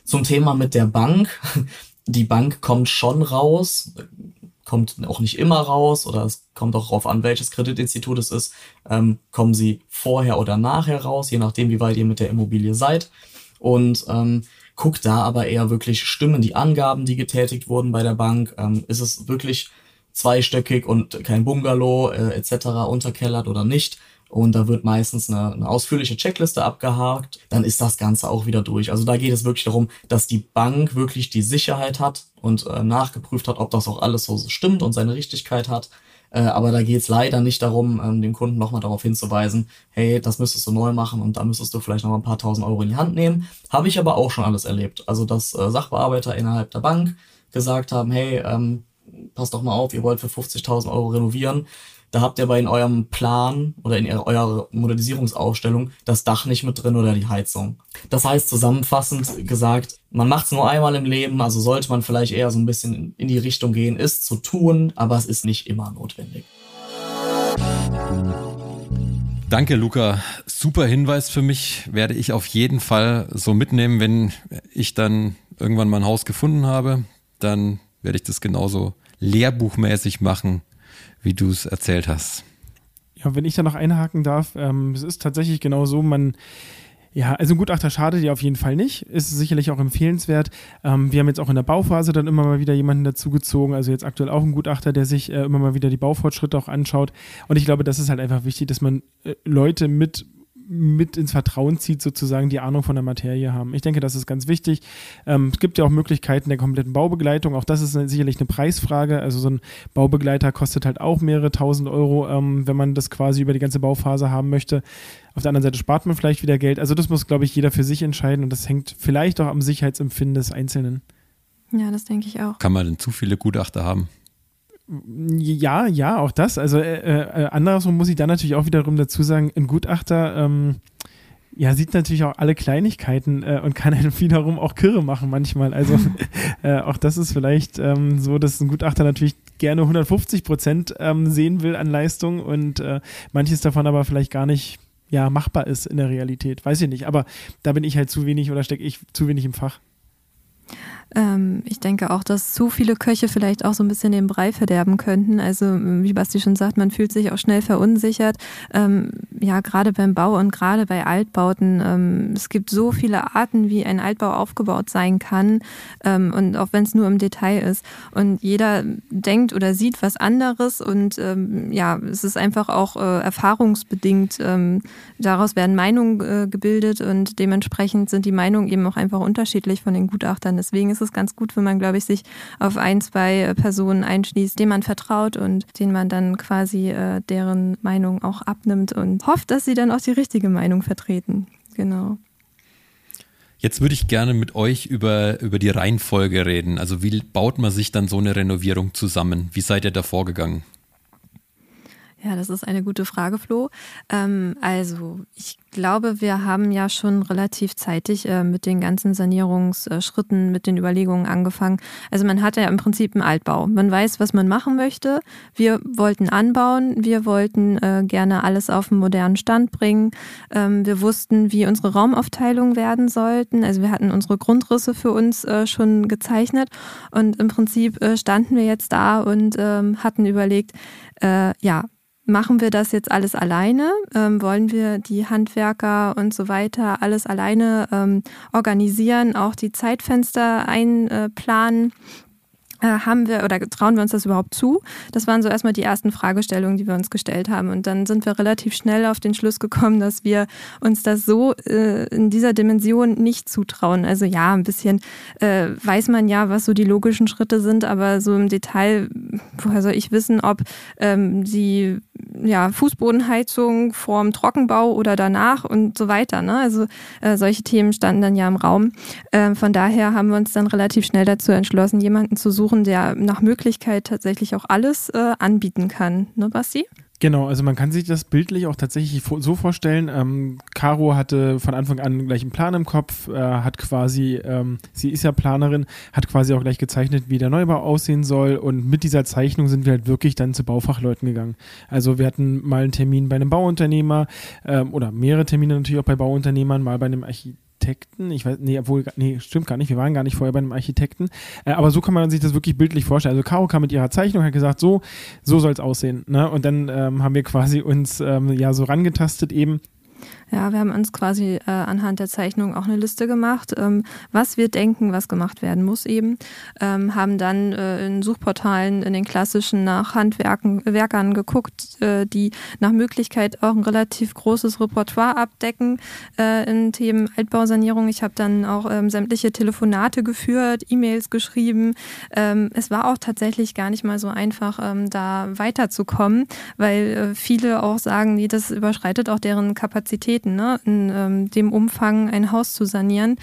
[0.03, 1.29] Zum Thema mit der Bank.
[2.08, 3.95] Die Bank kommt schon raus,
[4.65, 8.54] kommt auch nicht immer raus oder es kommt auch darauf an, welches Kreditinstitut es ist,
[8.89, 12.73] ähm, kommen sie vorher oder nachher raus, je nachdem, wie weit ihr mit der Immobilie
[12.73, 13.10] seid.
[13.60, 14.43] Und ähm,
[14.75, 18.84] guckt da aber eher wirklich, stimmen die Angaben, die getätigt wurden bei der Bank, ähm,
[18.88, 19.69] ist es wirklich
[20.12, 22.67] zweistöckig und kein Bungalow äh, etc.
[22.88, 23.99] unterkellert oder nicht
[24.36, 28.62] und da wird meistens eine, eine ausführliche Checkliste abgehakt, dann ist das Ganze auch wieder
[28.63, 28.91] durch.
[28.91, 32.84] Also da geht es wirklich darum, dass die Bank wirklich die Sicherheit hat und äh,
[32.84, 35.89] nachgeprüft hat, ob das auch alles so stimmt und seine Richtigkeit hat.
[36.32, 40.19] Äh, aber da geht es leider nicht darum, ähm, dem Kunden nochmal darauf hinzuweisen, hey,
[40.19, 42.82] das müsstest du neu machen und da müsstest du vielleicht noch ein paar tausend Euro
[42.82, 43.48] in die Hand nehmen.
[43.69, 45.08] Habe ich aber auch schon alles erlebt.
[45.08, 47.15] Also dass äh, Sachbearbeiter innerhalb der Bank
[47.54, 48.84] gesagt haben, hey, ähm,
[49.34, 51.67] passt doch mal auf, ihr wollt für 50.000 Euro renovieren
[52.15, 56.82] da habt ihr bei in eurem Plan oder in eurer Modernisierungsausstellung das Dach nicht mit
[56.82, 57.82] drin oder die Heizung.
[58.10, 62.32] Das heißt zusammenfassend gesagt, man macht es nur einmal im Leben, also sollte man vielleicht
[62.32, 65.67] eher so ein bisschen in die Richtung gehen, ist zu tun, aber es ist nicht
[65.67, 66.45] immer notwendig.
[69.49, 70.23] Danke, Luca.
[70.45, 71.84] Super Hinweis für mich.
[71.91, 74.32] Werde ich auf jeden Fall so mitnehmen, wenn
[74.71, 77.04] ich dann irgendwann mein Haus gefunden habe.
[77.39, 80.62] Dann werde ich das genauso lehrbuchmäßig machen,
[81.25, 82.43] wie du es erzählt hast.
[83.15, 86.35] Ja, wenn ich da noch einhaken darf, ähm, es ist tatsächlich genau so, man
[87.15, 90.49] ja, also ein Gutachter schadet dir auf jeden Fall nicht, ist sicherlich auch empfehlenswert.
[90.83, 93.89] Ähm, wir haben jetzt auch in der Bauphase dann immer mal wieder jemanden dazugezogen, also
[93.89, 97.13] jetzt aktuell auch ein Gutachter, der sich äh, immer mal wieder die Baufortschritte auch anschaut.
[97.47, 100.25] Und ich glaube, das ist halt einfach wichtig, dass man äh, Leute mit
[100.67, 103.73] mit ins Vertrauen zieht, sozusagen die Ahnung von der Materie haben.
[103.73, 104.82] Ich denke, das ist ganz wichtig.
[105.25, 107.56] Ähm, es gibt ja auch Möglichkeiten der kompletten Baubegleitung.
[107.56, 109.19] Auch das ist eine, sicherlich eine Preisfrage.
[109.19, 109.62] Also so ein
[109.93, 113.80] Baubegleiter kostet halt auch mehrere tausend Euro, ähm, wenn man das quasi über die ganze
[113.80, 114.82] Bauphase haben möchte.
[115.34, 116.80] Auf der anderen Seite spart man vielleicht wieder Geld.
[116.80, 119.62] Also das muss, glaube ich, jeder für sich entscheiden und das hängt vielleicht auch am
[119.62, 121.01] Sicherheitsempfinden des Einzelnen.
[121.71, 122.58] Ja, das denke ich auch.
[122.60, 124.08] Kann man denn zu viele Gutachter haben?
[124.88, 126.58] Ja, ja, auch das.
[126.58, 130.76] Also äh, äh, andersrum muss ich dann natürlich auch wiederum dazu sagen, ein Gutachter ähm,
[131.58, 135.74] ja, sieht natürlich auch alle Kleinigkeiten äh, und kann einen wiederum auch Kirre machen manchmal.
[135.74, 135.98] Also
[136.63, 141.32] äh, auch das ist vielleicht ähm, so, dass ein Gutachter natürlich gerne 150 Prozent ähm,
[141.32, 143.00] sehen will an Leistung und äh,
[143.32, 146.65] manches davon aber vielleicht gar nicht ja, machbar ist in der Realität.
[146.65, 147.26] Weiß ich nicht, aber
[147.63, 149.80] da bin ich halt zu wenig oder stecke ich zu wenig im Fach.
[151.13, 154.52] Ähm, ich denke auch, dass zu viele Köche vielleicht auch so ein bisschen den Brei
[154.52, 155.39] verderben könnten.
[155.39, 158.38] Also wie Basti schon sagt, man fühlt sich auch schnell verunsichert.
[158.74, 161.82] Ähm, ja, gerade beim Bau und gerade bei Altbauten.
[161.84, 165.60] Ähm, es gibt so viele Arten, wie ein Altbau aufgebaut sein kann.
[166.04, 167.86] Ähm, und auch wenn es nur im Detail ist.
[168.12, 170.82] Und jeder denkt oder sieht was anderes.
[170.82, 174.38] Und ähm, ja, es ist einfach auch äh, erfahrungsbedingt.
[174.41, 174.82] Ähm,
[175.20, 179.94] daraus werden Meinungen äh, gebildet und dementsprechend sind die Meinungen eben auch einfach unterschiedlich von
[179.94, 180.58] den Gutachtern.
[180.58, 182.23] Deswegen ist es ganz gut, wenn man, glaube ich, sich
[182.60, 187.21] auf ein, zwei äh, Personen einschließt, denen man vertraut und denen man dann quasi äh,
[187.27, 191.47] deren Meinung auch abnimmt und hofft, dass sie dann auch die richtige Meinung vertreten.
[191.75, 192.17] Genau.
[193.58, 196.77] Jetzt würde ich gerne mit euch über, über die Reihenfolge reden.
[196.77, 199.49] Also wie baut man sich dann so eine Renovierung zusammen?
[199.53, 200.63] Wie seid ihr da vorgegangen?
[202.25, 203.69] Ja, das ist eine gute Frage, Flo.
[204.09, 210.51] Ähm, also, ich glaube, wir haben ja schon relativ zeitig äh, mit den ganzen Sanierungsschritten,
[210.51, 211.77] mit den Überlegungen angefangen.
[212.09, 213.67] Also, man hat ja im Prinzip einen Altbau.
[213.67, 215.19] Man weiß, was man machen möchte.
[215.53, 216.95] Wir wollten anbauen.
[216.97, 220.09] Wir wollten äh, gerne alles auf einen modernen Stand bringen.
[220.49, 223.63] Ähm, wir wussten, wie unsere Raumaufteilungen werden sollten.
[223.63, 226.69] Also, wir hatten unsere Grundrisse für uns äh, schon gezeichnet.
[227.11, 230.71] Und im Prinzip äh, standen wir jetzt da und ähm, hatten überlegt,
[231.21, 231.83] äh, ja,
[232.27, 233.91] Machen wir das jetzt alles alleine?
[234.15, 240.67] Ähm, wollen wir die Handwerker und so weiter alles alleine ähm, organisieren, auch die Zeitfenster
[240.67, 241.93] einplanen?
[242.81, 244.81] Äh, haben wir oder trauen wir uns das überhaupt zu?
[245.11, 247.69] Das waren so erstmal die ersten Fragestellungen, die wir uns gestellt haben.
[247.69, 250.47] Und dann sind wir relativ schnell auf den Schluss gekommen, dass wir
[250.81, 254.03] uns das so äh, in dieser Dimension nicht zutrauen.
[254.03, 254.99] Also ja, ein bisschen
[255.39, 259.09] äh, weiß man ja, was so die logischen Schritte sind, aber so im Detail,
[259.57, 260.61] woher soll ich wissen, ob
[260.97, 261.99] ähm, die
[262.43, 266.41] ja, Fußbodenheizung vorm Trockenbau oder danach und so weiter.
[266.41, 266.58] Ne?
[266.58, 266.86] Also
[267.21, 268.91] äh, solche Themen standen dann ja im Raum.
[269.32, 273.15] Äh, von daher haben wir uns dann relativ schnell dazu entschlossen, jemanden zu suchen, der
[273.15, 276.28] nach Möglichkeit tatsächlich auch alles äh, anbieten kann.
[276.36, 276.86] Ne, Basti?
[277.25, 280.11] Genau, also man kann sich das bildlich auch tatsächlich so vorstellen.
[280.13, 284.77] Ähm, Caro hatte von Anfang an gleich einen Plan im Kopf, äh, hat quasi, ähm,
[284.93, 288.57] sie ist ja Planerin, hat quasi auch gleich gezeichnet, wie der Neubau aussehen soll.
[288.57, 291.55] Und mit dieser Zeichnung sind wir halt wirklich dann zu Baufachleuten gegangen.
[291.88, 294.27] Also wir hatten mal einen Termin bei einem Bauunternehmer
[294.63, 298.32] ähm, oder mehrere Termine natürlich auch bei Bauunternehmern, mal bei einem Architekten Architekten.
[298.32, 299.89] Ich weiß, nee, obwohl, nee, stimmt gar nicht.
[299.89, 301.30] Wir waren gar nicht vorher bei einem Architekten.
[301.65, 303.36] Äh, aber so kann man sich das wirklich bildlich vorstellen.
[303.36, 305.02] Also Caro kam mit ihrer Zeichnung, hat gesagt, so,
[305.43, 306.24] so soll es aussehen.
[306.28, 306.50] Ne?
[306.50, 309.82] Und dann ähm, haben wir quasi uns ähm, ja so rangetastet eben
[310.56, 314.56] ja, wir haben uns quasi äh, anhand der Zeichnung auch eine Liste gemacht, ähm, was
[314.56, 316.38] wir denken, was gemacht werden muss eben.
[316.80, 322.93] Ähm, haben dann äh, in Suchportalen in den klassischen nach Handwerkern geguckt, äh, die nach
[322.93, 325.99] Möglichkeit auch ein relativ großes Repertoire abdecken
[326.39, 328.08] äh, in Themen Altbausanierung.
[328.08, 331.95] Ich habe dann auch ähm, sämtliche Telefonate geführt, E-Mails geschrieben.
[332.36, 336.47] Ähm, es war auch tatsächlich gar nicht mal so einfach, ähm, da weiterzukommen,
[336.78, 340.80] weil äh, viele auch sagen, nee, das überschreitet auch deren Kapazität Kapazitäten, ne?
[340.86, 343.38] in ähm, dem Umfang ein Haus zu sanieren.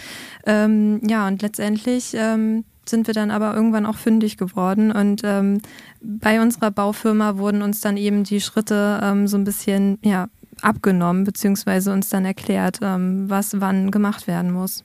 [0.46, 4.92] Ähm, ja, und letztendlich ähm, sind wir dann aber irgendwann auch fündig geworden.
[4.92, 5.60] Und ähm,
[6.00, 10.28] bei unserer Baufirma wurden uns dann eben die Schritte ähm, so ein bisschen ja,
[10.60, 14.84] abgenommen, beziehungsweise uns dann erklärt, ähm, was wann gemacht werden muss.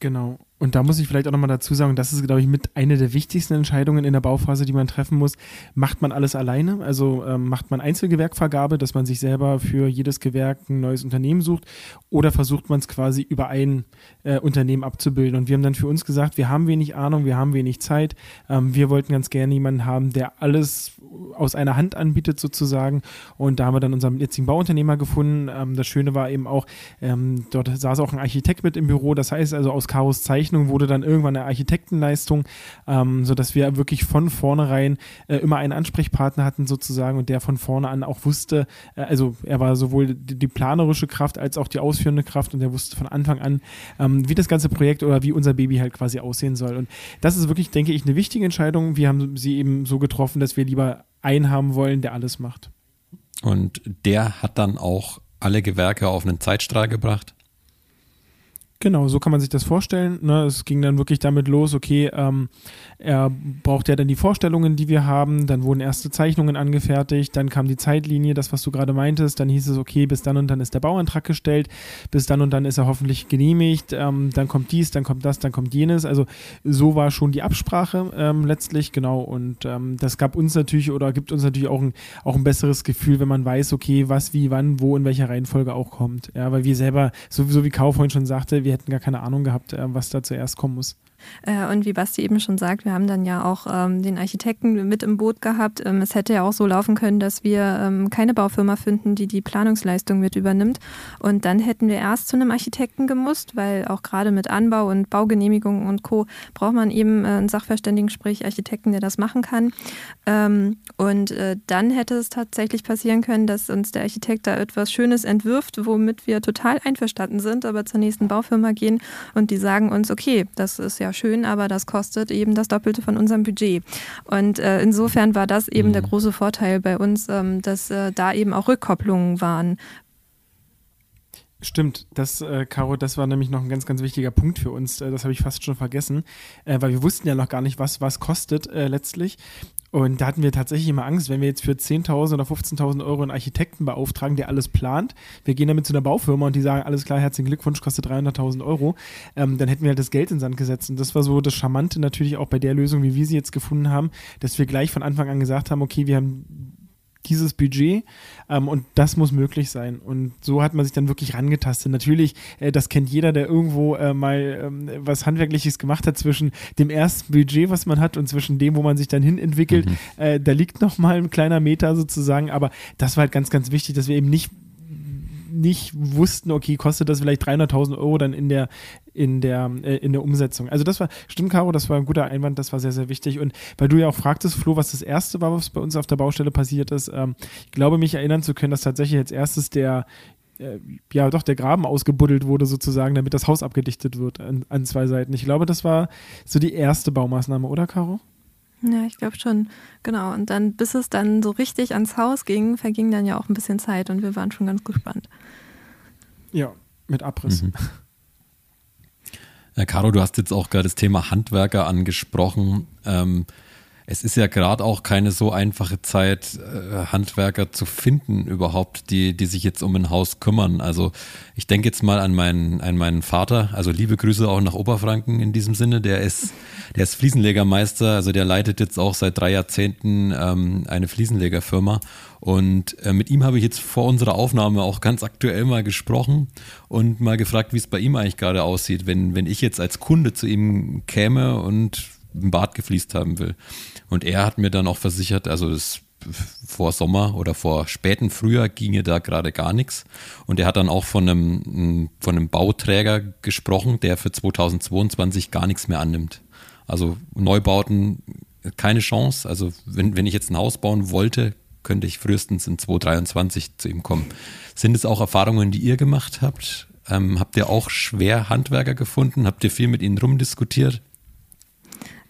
[0.00, 0.38] Genau.
[0.58, 2.96] Und da muss ich vielleicht auch nochmal dazu sagen, das ist, glaube ich, mit einer
[2.96, 5.34] der wichtigsten Entscheidungen in der Bauphase, die man treffen muss.
[5.74, 6.82] Macht man alles alleine?
[6.82, 11.42] Also ähm, macht man Einzelgewerkvergabe, dass man sich selber für jedes Gewerk ein neues Unternehmen
[11.42, 11.66] sucht?
[12.08, 13.84] Oder versucht man es quasi über ein
[14.24, 15.36] äh, Unternehmen abzubilden?
[15.36, 18.14] Und wir haben dann für uns gesagt, wir haben wenig Ahnung, wir haben wenig Zeit.
[18.48, 20.92] Ähm, wir wollten ganz gerne jemanden haben, der alles
[21.34, 23.02] aus einer Hand anbietet sozusagen.
[23.36, 25.50] Und da haben wir dann unseren jetzigen Bauunternehmer gefunden.
[25.54, 26.64] Ähm, das Schöne war eben auch,
[27.02, 29.14] ähm, dort saß auch ein Architekt mit im Büro.
[29.14, 32.44] Das heißt also aus Chaos Zeichen Zeichnung wurde dann irgendwann eine Architektenleistung,
[32.86, 37.56] ähm, sodass wir wirklich von vornherein äh, immer einen Ansprechpartner hatten sozusagen und der von
[37.56, 41.66] vorne an auch wusste, äh, also er war sowohl die, die, planerische Kraft als auch
[41.66, 43.60] die ausführende Kraft und er wusste von Anfang an,
[43.98, 46.76] ähm, wie das ganze Projekt oder wie unser Baby halt quasi aussehen soll.
[46.76, 46.88] Und
[47.20, 48.96] das ist wirklich, denke ich, eine wichtige Entscheidung.
[48.96, 52.70] Wir haben sie eben so getroffen, dass wir lieber einen haben wollen, der alles macht.
[53.42, 57.35] Und der hat dann auch alle Gewerke auf einen Zeitstrahl gebracht?
[58.86, 60.20] Genau, so kann man sich das vorstellen.
[60.22, 60.44] Ne?
[60.44, 62.48] Es ging dann wirklich damit los, okay, ähm,
[62.98, 63.32] er
[63.64, 67.66] braucht ja dann die Vorstellungen, die wir haben, dann wurden erste Zeichnungen angefertigt, dann kam
[67.66, 70.60] die Zeitlinie, das, was du gerade meintest, dann hieß es, okay, bis dann und dann
[70.60, 71.68] ist der Bauantrag gestellt,
[72.12, 75.40] bis dann und dann ist er hoffentlich genehmigt, ähm, dann kommt dies, dann kommt das,
[75.40, 76.04] dann kommt jenes.
[76.04, 76.26] Also
[76.62, 79.18] so war schon die Absprache ähm, letztlich, genau.
[79.20, 82.84] Und ähm, das gab uns natürlich oder gibt uns natürlich auch ein, auch ein besseres
[82.84, 86.30] Gefühl, wenn man weiß, okay, was, wie, wann, wo, in welcher Reihenfolge auch kommt.
[86.36, 89.44] Ja, weil wir selber, so, wie Kau vorhin schon sagte, wir hätten gar keine Ahnung
[89.44, 90.96] gehabt, äh, was da zuerst kommen muss.
[91.42, 94.88] Äh, und wie Basti eben schon sagt, wir haben dann ja auch ähm, den Architekten
[94.88, 95.82] mit im Boot gehabt.
[95.84, 99.26] Ähm, es hätte ja auch so laufen können, dass wir ähm, keine Baufirma finden, die
[99.26, 100.78] die Planungsleistung mit übernimmt.
[101.18, 105.10] Und dann hätten wir erst zu einem Architekten gemusst, weil auch gerade mit Anbau und
[105.10, 106.26] Baugenehmigungen und Co.
[106.54, 109.72] braucht man eben äh, einen Sachverständigen, sprich Architekten, der das machen kann.
[110.26, 114.92] Ähm, und äh, dann hätte es tatsächlich passieren können, dass uns der Architekt da etwas
[114.92, 119.00] Schönes entwirft, womit wir total einverstanden sind, aber zur nächsten Baufirma gehen
[119.34, 123.02] und die sagen uns, okay, das ist ja schön, aber das kostet eben das Doppelte
[123.02, 123.82] von unserem Budget.
[124.24, 125.92] Und äh, insofern war das eben mhm.
[125.94, 129.76] der große Vorteil bei uns, ähm, dass äh, da eben auch Rückkopplungen waren
[131.62, 135.00] Stimmt, das, äh, Caro, das war nämlich noch ein ganz, ganz wichtiger Punkt für uns.
[135.00, 136.22] Äh, das habe ich fast schon vergessen,
[136.66, 139.38] äh, weil wir wussten ja noch gar nicht, was was kostet äh, letztlich.
[139.92, 143.22] Und da hatten wir tatsächlich immer Angst, wenn wir jetzt für 10.000 oder 15.000 Euro
[143.22, 145.14] einen Architekten beauftragen, der alles plant.
[145.44, 148.64] Wir gehen damit zu einer Baufirma und die sagen, alles klar, herzlichen Glückwunsch, kostet 300.000
[148.64, 148.96] Euro.
[149.36, 150.90] Ähm, dann hätten wir halt das Geld in den Sand gesetzt.
[150.90, 153.52] Und das war so das Charmante natürlich auch bei der Lösung, wie wir sie jetzt
[153.52, 156.75] gefunden haben, dass wir gleich von Anfang an gesagt haben, okay, wir haben
[157.26, 158.04] dieses Budget
[158.48, 159.98] ähm, und das muss möglich sein.
[159.98, 161.92] Und so hat man sich dann wirklich rangetastet.
[161.92, 166.52] Natürlich, äh, das kennt jeder, der irgendwo äh, mal ähm, was Handwerkliches gemacht hat zwischen
[166.78, 169.86] dem ersten Budget, was man hat und zwischen dem, wo man sich dann hin entwickelt.
[169.86, 169.96] Mhm.
[170.16, 173.70] Äh, da liegt noch mal ein kleiner Meter sozusagen, aber das war halt ganz, ganz
[173.70, 174.50] wichtig, dass wir eben nicht
[175.56, 178.68] nicht wussten, okay, kostet das vielleicht 300.000 Euro dann in der,
[179.12, 180.68] in der, äh, in der Umsetzung.
[180.68, 183.40] Also das war, stimmt, Caro, das war ein guter Einwand, das war sehr, sehr wichtig.
[183.40, 186.06] Und weil du ja auch fragtest, Flo, was das erste war, was bei uns auf
[186.06, 189.70] der Baustelle passiert ist, ähm, ich glaube, mich erinnern zu können, dass tatsächlich als erstes
[189.70, 190.06] der,
[190.58, 190.78] äh,
[191.12, 195.06] ja doch, der Graben ausgebuddelt wurde sozusagen, damit das Haus abgedichtet wird an, an zwei
[195.06, 195.32] Seiten.
[195.32, 196.08] Ich glaube, das war
[196.44, 198.20] so die erste Baumaßnahme, oder, Caro?
[198.88, 199.68] Ja, ich glaube schon,
[200.02, 200.32] genau.
[200.32, 203.54] Und dann, bis es dann so richtig ans Haus ging, verging dann ja auch ein
[203.54, 205.28] bisschen Zeit und wir waren schon ganz gespannt.
[206.52, 206.72] Ja,
[207.08, 207.62] mit Abriss.
[207.62, 207.72] Mhm.
[209.76, 212.86] Ja, Caro, du hast jetzt auch gerade das Thema Handwerker angesprochen.
[213.04, 213.44] Ähm,
[214.08, 219.36] es ist ja gerade auch keine so einfache Zeit, äh, Handwerker zu finden überhaupt, die,
[219.36, 220.80] die sich jetzt um ein Haus kümmern.
[220.80, 221.10] Also
[221.56, 225.40] ich denke jetzt mal an meinen, an meinen Vater, also liebe Grüße auch nach Oberfranken
[225.40, 226.52] in diesem Sinne, der ist,
[226.94, 231.98] der ist Fliesenlegermeister, also der leitet jetzt auch seit drei Jahrzehnten ähm, eine Fliesenlegerfirma.
[232.38, 236.46] Und äh, mit ihm habe ich jetzt vor unserer Aufnahme auch ganz aktuell mal gesprochen
[236.86, 239.98] und mal gefragt, wie es bei ihm eigentlich gerade aussieht, wenn, wenn ich jetzt als
[239.98, 243.54] Kunde zu ihm käme und ein Bad gefliest haben will.
[244.08, 246.00] Und er hat mir dann auch versichert, also das
[246.66, 250.04] vor Sommer oder vor späten Frühjahr ginge da gerade gar nichts.
[250.46, 255.66] Und er hat dann auch von einem, von einem Bauträger gesprochen, der für 2022 gar
[255.66, 256.42] nichts mehr annimmt.
[256.86, 258.22] Also Neubauten
[258.76, 259.48] keine Chance.
[259.48, 263.88] Also wenn, wenn ich jetzt ein Haus bauen wollte, könnte ich frühestens in 2023 zu
[263.88, 264.26] ihm kommen.
[264.74, 266.88] Sind es auch Erfahrungen, die ihr gemacht habt?
[267.08, 269.46] Ähm, habt ihr auch schwer Handwerker gefunden?
[269.46, 271.00] Habt ihr viel mit ihnen rumdiskutiert?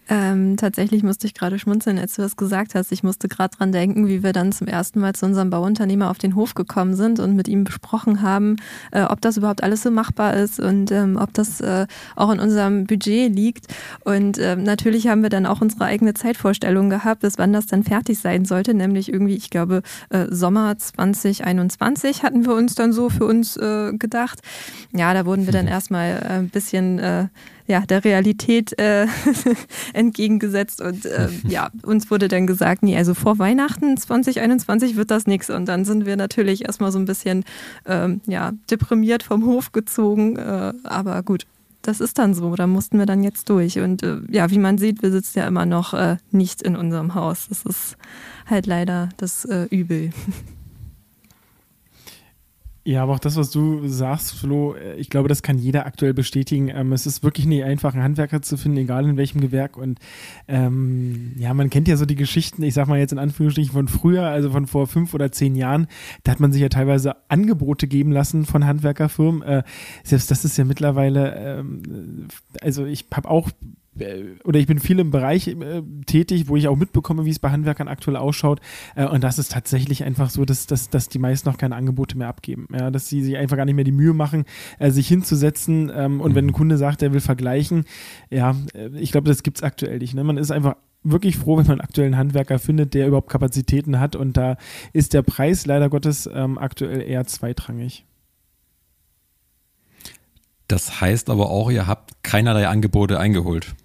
[0.09, 2.91] Ähm, tatsächlich musste ich gerade schmunzeln, als du das gesagt hast.
[2.91, 6.17] Ich musste gerade dran denken, wie wir dann zum ersten Mal zu unserem Bauunternehmer auf
[6.17, 8.55] den Hof gekommen sind und mit ihm besprochen haben,
[8.91, 12.39] äh, ob das überhaupt alles so machbar ist und ähm, ob das äh, auch in
[12.39, 13.67] unserem Budget liegt.
[14.05, 17.83] Und ähm, natürlich haben wir dann auch unsere eigene Zeitvorstellung gehabt, bis wann das dann
[17.83, 23.09] fertig sein sollte, nämlich irgendwie, ich glaube, äh, Sommer 2021 hatten wir uns dann so
[23.09, 24.39] für uns äh, gedacht.
[24.95, 27.27] Ja, da wurden wir dann erstmal äh, ein bisschen äh,
[27.67, 29.07] ja, der Realität äh,
[29.93, 30.81] entgegengesetzt.
[30.81, 35.49] Und äh, ja, uns wurde dann gesagt, nee, also vor Weihnachten 2021 wird das nichts.
[35.49, 37.43] Und dann sind wir natürlich erstmal so ein bisschen
[37.85, 40.37] ähm, ja, deprimiert vom Hof gezogen.
[40.37, 41.45] Äh, aber gut,
[41.81, 42.55] das ist dann so.
[42.55, 43.79] Da mussten wir dann jetzt durch.
[43.79, 47.15] Und äh, ja, wie man sieht, wir sitzen ja immer noch äh, nicht in unserem
[47.15, 47.47] Haus.
[47.49, 47.97] Das ist
[48.45, 50.11] halt leider das äh, Übel.
[52.87, 56.13] Ja, aber auch das, was du sagst, Flo, äh, ich glaube, das kann jeder aktuell
[56.13, 56.69] bestätigen.
[56.69, 59.75] Ähm, es ist wirklich nicht einfach, einen Handwerker zu finden, egal in welchem Gewerk.
[59.75, 59.99] Und
[60.47, 63.89] ähm, ja, man kennt ja so die Geschichten, ich sag mal jetzt in Anführungsstrichen von
[63.89, 65.87] früher, also von vor fünf oder zehn Jahren.
[66.23, 69.41] Da hat man sich ja teilweise Angebote geben lassen von Handwerkerfirmen.
[69.41, 69.63] Äh,
[70.05, 72.29] selbst das ist ja mittlerweile, ähm,
[72.61, 73.49] also ich habe auch
[74.43, 77.49] oder ich bin viel im Bereich äh, tätig, wo ich auch mitbekomme, wie es bei
[77.49, 78.59] Handwerkern aktuell ausschaut.
[78.95, 82.17] Äh, und das ist tatsächlich einfach so, dass, dass, dass die meisten noch keine Angebote
[82.17, 82.67] mehr abgeben.
[82.73, 84.45] Ja, dass sie sich einfach gar nicht mehr die Mühe machen,
[84.79, 85.91] äh, sich hinzusetzen.
[85.93, 86.35] Ähm, und mhm.
[86.35, 87.85] wenn ein Kunde sagt, er will vergleichen,
[88.29, 90.13] ja, äh, ich glaube, das gibt es aktuell nicht.
[90.13, 90.23] Ne?
[90.23, 94.15] Man ist einfach wirklich froh, wenn man einen aktuellen Handwerker findet, der überhaupt Kapazitäten hat.
[94.15, 94.57] Und da
[94.93, 98.05] ist der Preis leider Gottes ähm, aktuell eher zweitrangig.
[100.67, 103.75] Das heißt aber auch, ihr habt keinerlei Angebote eingeholt.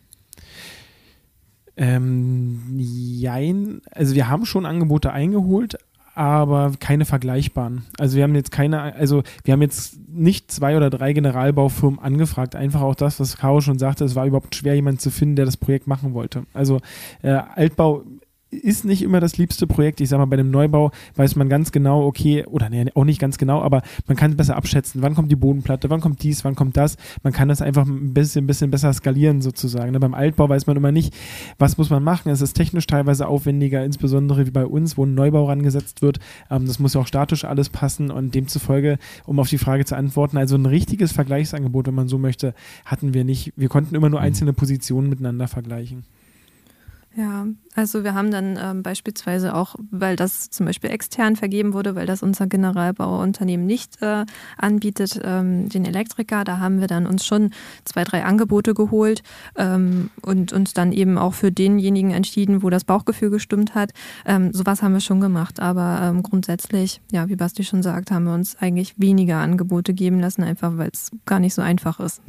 [1.83, 5.79] Ähm, jein, also wir haben schon Angebote eingeholt,
[6.15, 7.83] aber keine vergleichbaren.
[7.99, 12.55] Also wir haben jetzt keine, also wir haben jetzt nicht zwei oder drei Generalbaufirmen angefragt.
[12.55, 15.45] Einfach auch das, was Caro schon sagte, es war überhaupt schwer, jemanden zu finden, der
[15.45, 16.45] das Projekt machen wollte.
[16.55, 16.79] Also
[17.23, 18.05] äh, Altbau
[18.53, 20.01] ist nicht immer das liebste Projekt.
[20.01, 23.19] Ich sage mal, bei dem Neubau weiß man ganz genau, okay, oder nee, auch nicht
[23.19, 26.55] ganz genau, aber man kann besser abschätzen, wann kommt die Bodenplatte, wann kommt dies, wann
[26.55, 26.97] kommt das.
[27.23, 29.93] Man kann das einfach ein bisschen, ein bisschen besser skalieren sozusagen.
[29.93, 30.01] Ne?
[30.01, 31.15] Beim Altbau weiß man immer nicht,
[31.59, 32.31] was muss man machen.
[32.31, 36.21] Es ist technisch teilweise aufwendiger, insbesondere wie bei uns, wo ein Neubau rangesetzt wird.
[36.51, 39.97] Ähm, das muss ja auch statisch alles passen und demzufolge, um auf die Frage zu
[39.97, 43.53] antworten, also ein richtiges Vergleichsangebot, wenn man so möchte, hatten wir nicht.
[43.57, 44.27] Wir konnten immer nur mhm.
[44.27, 46.05] einzelne Positionen miteinander vergleichen.
[47.15, 51.95] Ja, also wir haben dann ähm, beispielsweise auch, weil das zum Beispiel extern vergeben wurde,
[51.95, 54.25] weil das unser Generalbauunternehmen nicht äh,
[54.57, 57.51] anbietet, ähm, den Elektriker, da haben wir dann uns schon
[57.85, 59.23] zwei, drei Angebote geholt
[59.57, 63.91] ähm, und uns dann eben auch für denjenigen entschieden, wo das Bauchgefühl gestimmt hat.
[64.25, 68.25] Ähm, sowas haben wir schon gemacht, aber ähm, grundsätzlich, ja, wie Basti schon sagt, haben
[68.25, 72.23] wir uns eigentlich weniger Angebote geben lassen, einfach weil es gar nicht so einfach ist.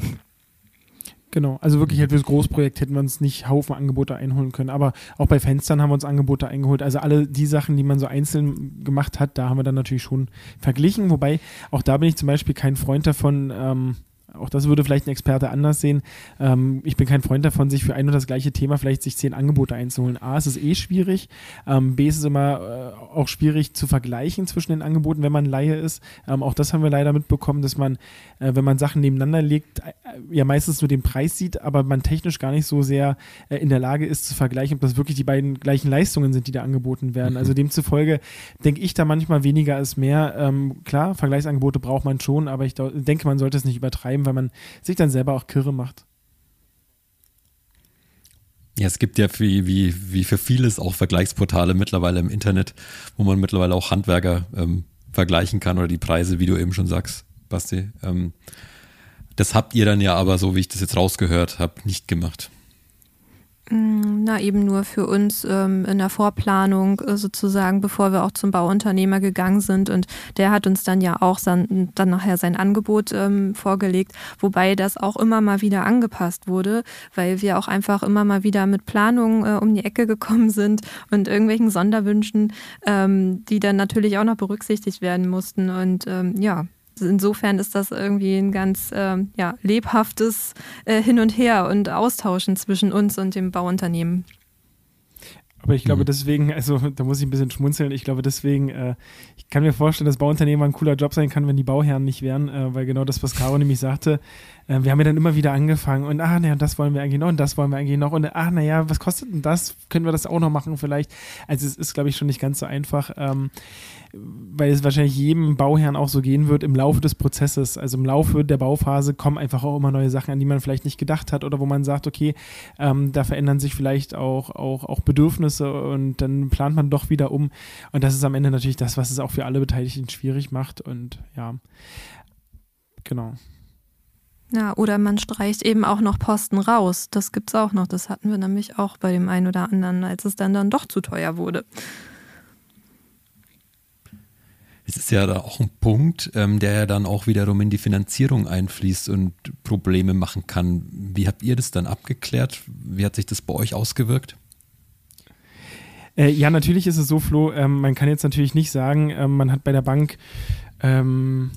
[1.34, 4.70] Genau, also wirklich halt fürs Großprojekt hätten wir uns nicht Haufen Angebote einholen können.
[4.70, 6.84] Aber auch bei Fenstern haben wir uns Angebote eingeholt.
[6.84, 10.04] Also alle die Sachen, die man so einzeln gemacht hat, da haben wir dann natürlich
[10.04, 10.28] schon
[10.60, 11.10] verglichen.
[11.10, 11.40] Wobei
[11.72, 13.96] auch da bin ich zum Beispiel kein Freund davon, ähm,
[14.34, 16.02] auch das würde vielleicht ein Experte anders sehen.
[16.40, 19.16] Ähm, ich bin kein Freund davon, sich für ein und das gleiche Thema vielleicht sich
[19.16, 20.22] zehn Angebote einzuholen.
[20.22, 21.30] A, es ist eh schwierig.
[21.68, 25.46] Ähm, B, es ist immer äh, auch schwierig zu vergleichen zwischen den Angeboten, wenn man
[25.46, 26.02] Laie ist.
[26.28, 27.98] Ähm, auch das haben wir leider mitbekommen, dass man,
[28.40, 29.94] äh, wenn man Sachen nebeneinander legt, äh,
[30.32, 33.18] ja meistens nur den Preis sieht, aber man technisch gar nicht so sehr
[33.50, 36.48] äh, in der Lage ist zu vergleichen, ob das wirklich die beiden gleichen Leistungen sind,
[36.48, 37.34] die da angeboten werden.
[37.34, 37.38] Mhm.
[37.38, 38.20] Also demzufolge
[38.66, 40.34] denke ich da manchmal weniger ist mehr.
[40.38, 44.34] Ähm, klar, Vergleichsangebote braucht man schon, aber ich denke, man sollte es nicht übertreiben weil
[44.34, 46.06] man sich dann selber auch kirre macht.
[48.78, 52.74] Ja, es gibt ja für, wie, wie für vieles auch Vergleichsportale mittlerweile im Internet,
[53.18, 56.88] wo man mittlerweile auch Handwerker ähm, vergleichen kann oder die Preise, wie du eben schon
[56.88, 57.90] sagst, Basti.
[58.02, 58.34] Ähm,
[59.36, 62.50] das habt ihr dann ja aber, so wie ich das jetzt rausgehört habe, nicht gemacht.
[63.74, 68.30] Mm, na, eben nur für uns ähm, in der Vorplanung äh, sozusagen, bevor wir auch
[68.30, 69.90] zum Bauunternehmer gegangen sind.
[69.90, 70.06] Und
[70.38, 74.96] der hat uns dann ja auch dann, dann nachher sein Angebot ähm, vorgelegt, wobei das
[74.96, 76.84] auch immer mal wieder angepasst wurde,
[77.16, 80.82] weil wir auch einfach immer mal wieder mit Planungen äh, um die Ecke gekommen sind
[81.10, 82.54] und irgendwelchen Sonderwünschen,
[82.86, 85.72] ähm, die dann natürlich auch noch berücksichtigt werden mussten.
[85.72, 86.66] Und ähm, ja,
[87.02, 90.54] insofern ist das irgendwie ein ganz ähm, ja, lebhaftes
[90.86, 94.26] äh, Hin und Her und Austauschen zwischen uns und dem Bauunternehmen.
[95.64, 96.06] Aber ich glaube mhm.
[96.06, 98.96] deswegen, also da muss ich ein bisschen schmunzeln, ich glaube deswegen, äh,
[99.38, 102.22] ich kann mir vorstellen, dass Bauunternehmer ein cooler Job sein kann, wenn die Bauherren nicht
[102.22, 104.20] wären, äh, weil genau das, was Caro nämlich sagte,
[104.68, 107.20] äh, wir haben ja dann immer wieder angefangen und ach naja, das wollen wir eigentlich
[107.20, 109.76] noch und das wollen wir eigentlich noch und ach naja, was kostet denn das?
[109.90, 111.12] Können wir das auch noch machen vielleicht?
[111.48, 113.12] Also es ist, glaube ich, schon nicht ganz so einfach.
[113.18, 113.52] Ähm,
[114.16, 117.80] weil es wahrscheinlich jedem Bauherrn auch so gehen wird im Laufe des Prozesses.
[117.80, 120.86] Also im Laufe der Bauphase kommen einfach auch immer neue Sachen, an die man vielleicht
[120.86, 122.36] nicht gedacht hat oder wo man sagt, okay,
[122.78, 127.32] ähm, da verändern sich vielleicht auch, auch, auch Bedürfnisse und dann plant man doch wieder
[127.32, 127.50] um.
[127.92, 130.80] Und das ist am Ende natürlich das, was es auch für alle Beteiligten schwierig macht.
[130.80, 131.56] Und ja,
[133.04, 133.34] genau.
[134.54, 137.08] Ja, oder man streicht eben auch noch Posten raus.
[137.10, 137.88] Das gibt es auch noch.
[137.88, 140.86] Das hatten wir nämlich auch bei dem einen oder anderen, als es dann, dann doch
[140.86, 141.66] zu teuer wurde
[144.86, 147.78] es ist ja da auch ein Punkt, ähm, der ja dann auch wiederum in die
[147.78, 149.34] Finanzierung einfließt und
[149.64, 150.86] Probleme machen kann.
[150.92, 152.62] Wie habt ihr das dann abgeklärt?
[152.68, 154.36] Wie hat sich das bei euch ausgewirkt?
[156.18, 159.38] Äh, ja, natürlich ist es so, Flo, ähm, man kann jetzt natürlich nicht sagen, ähm,
[159.38, 160.18] man hat bei der Bank
[160.82, 161.52] ähm,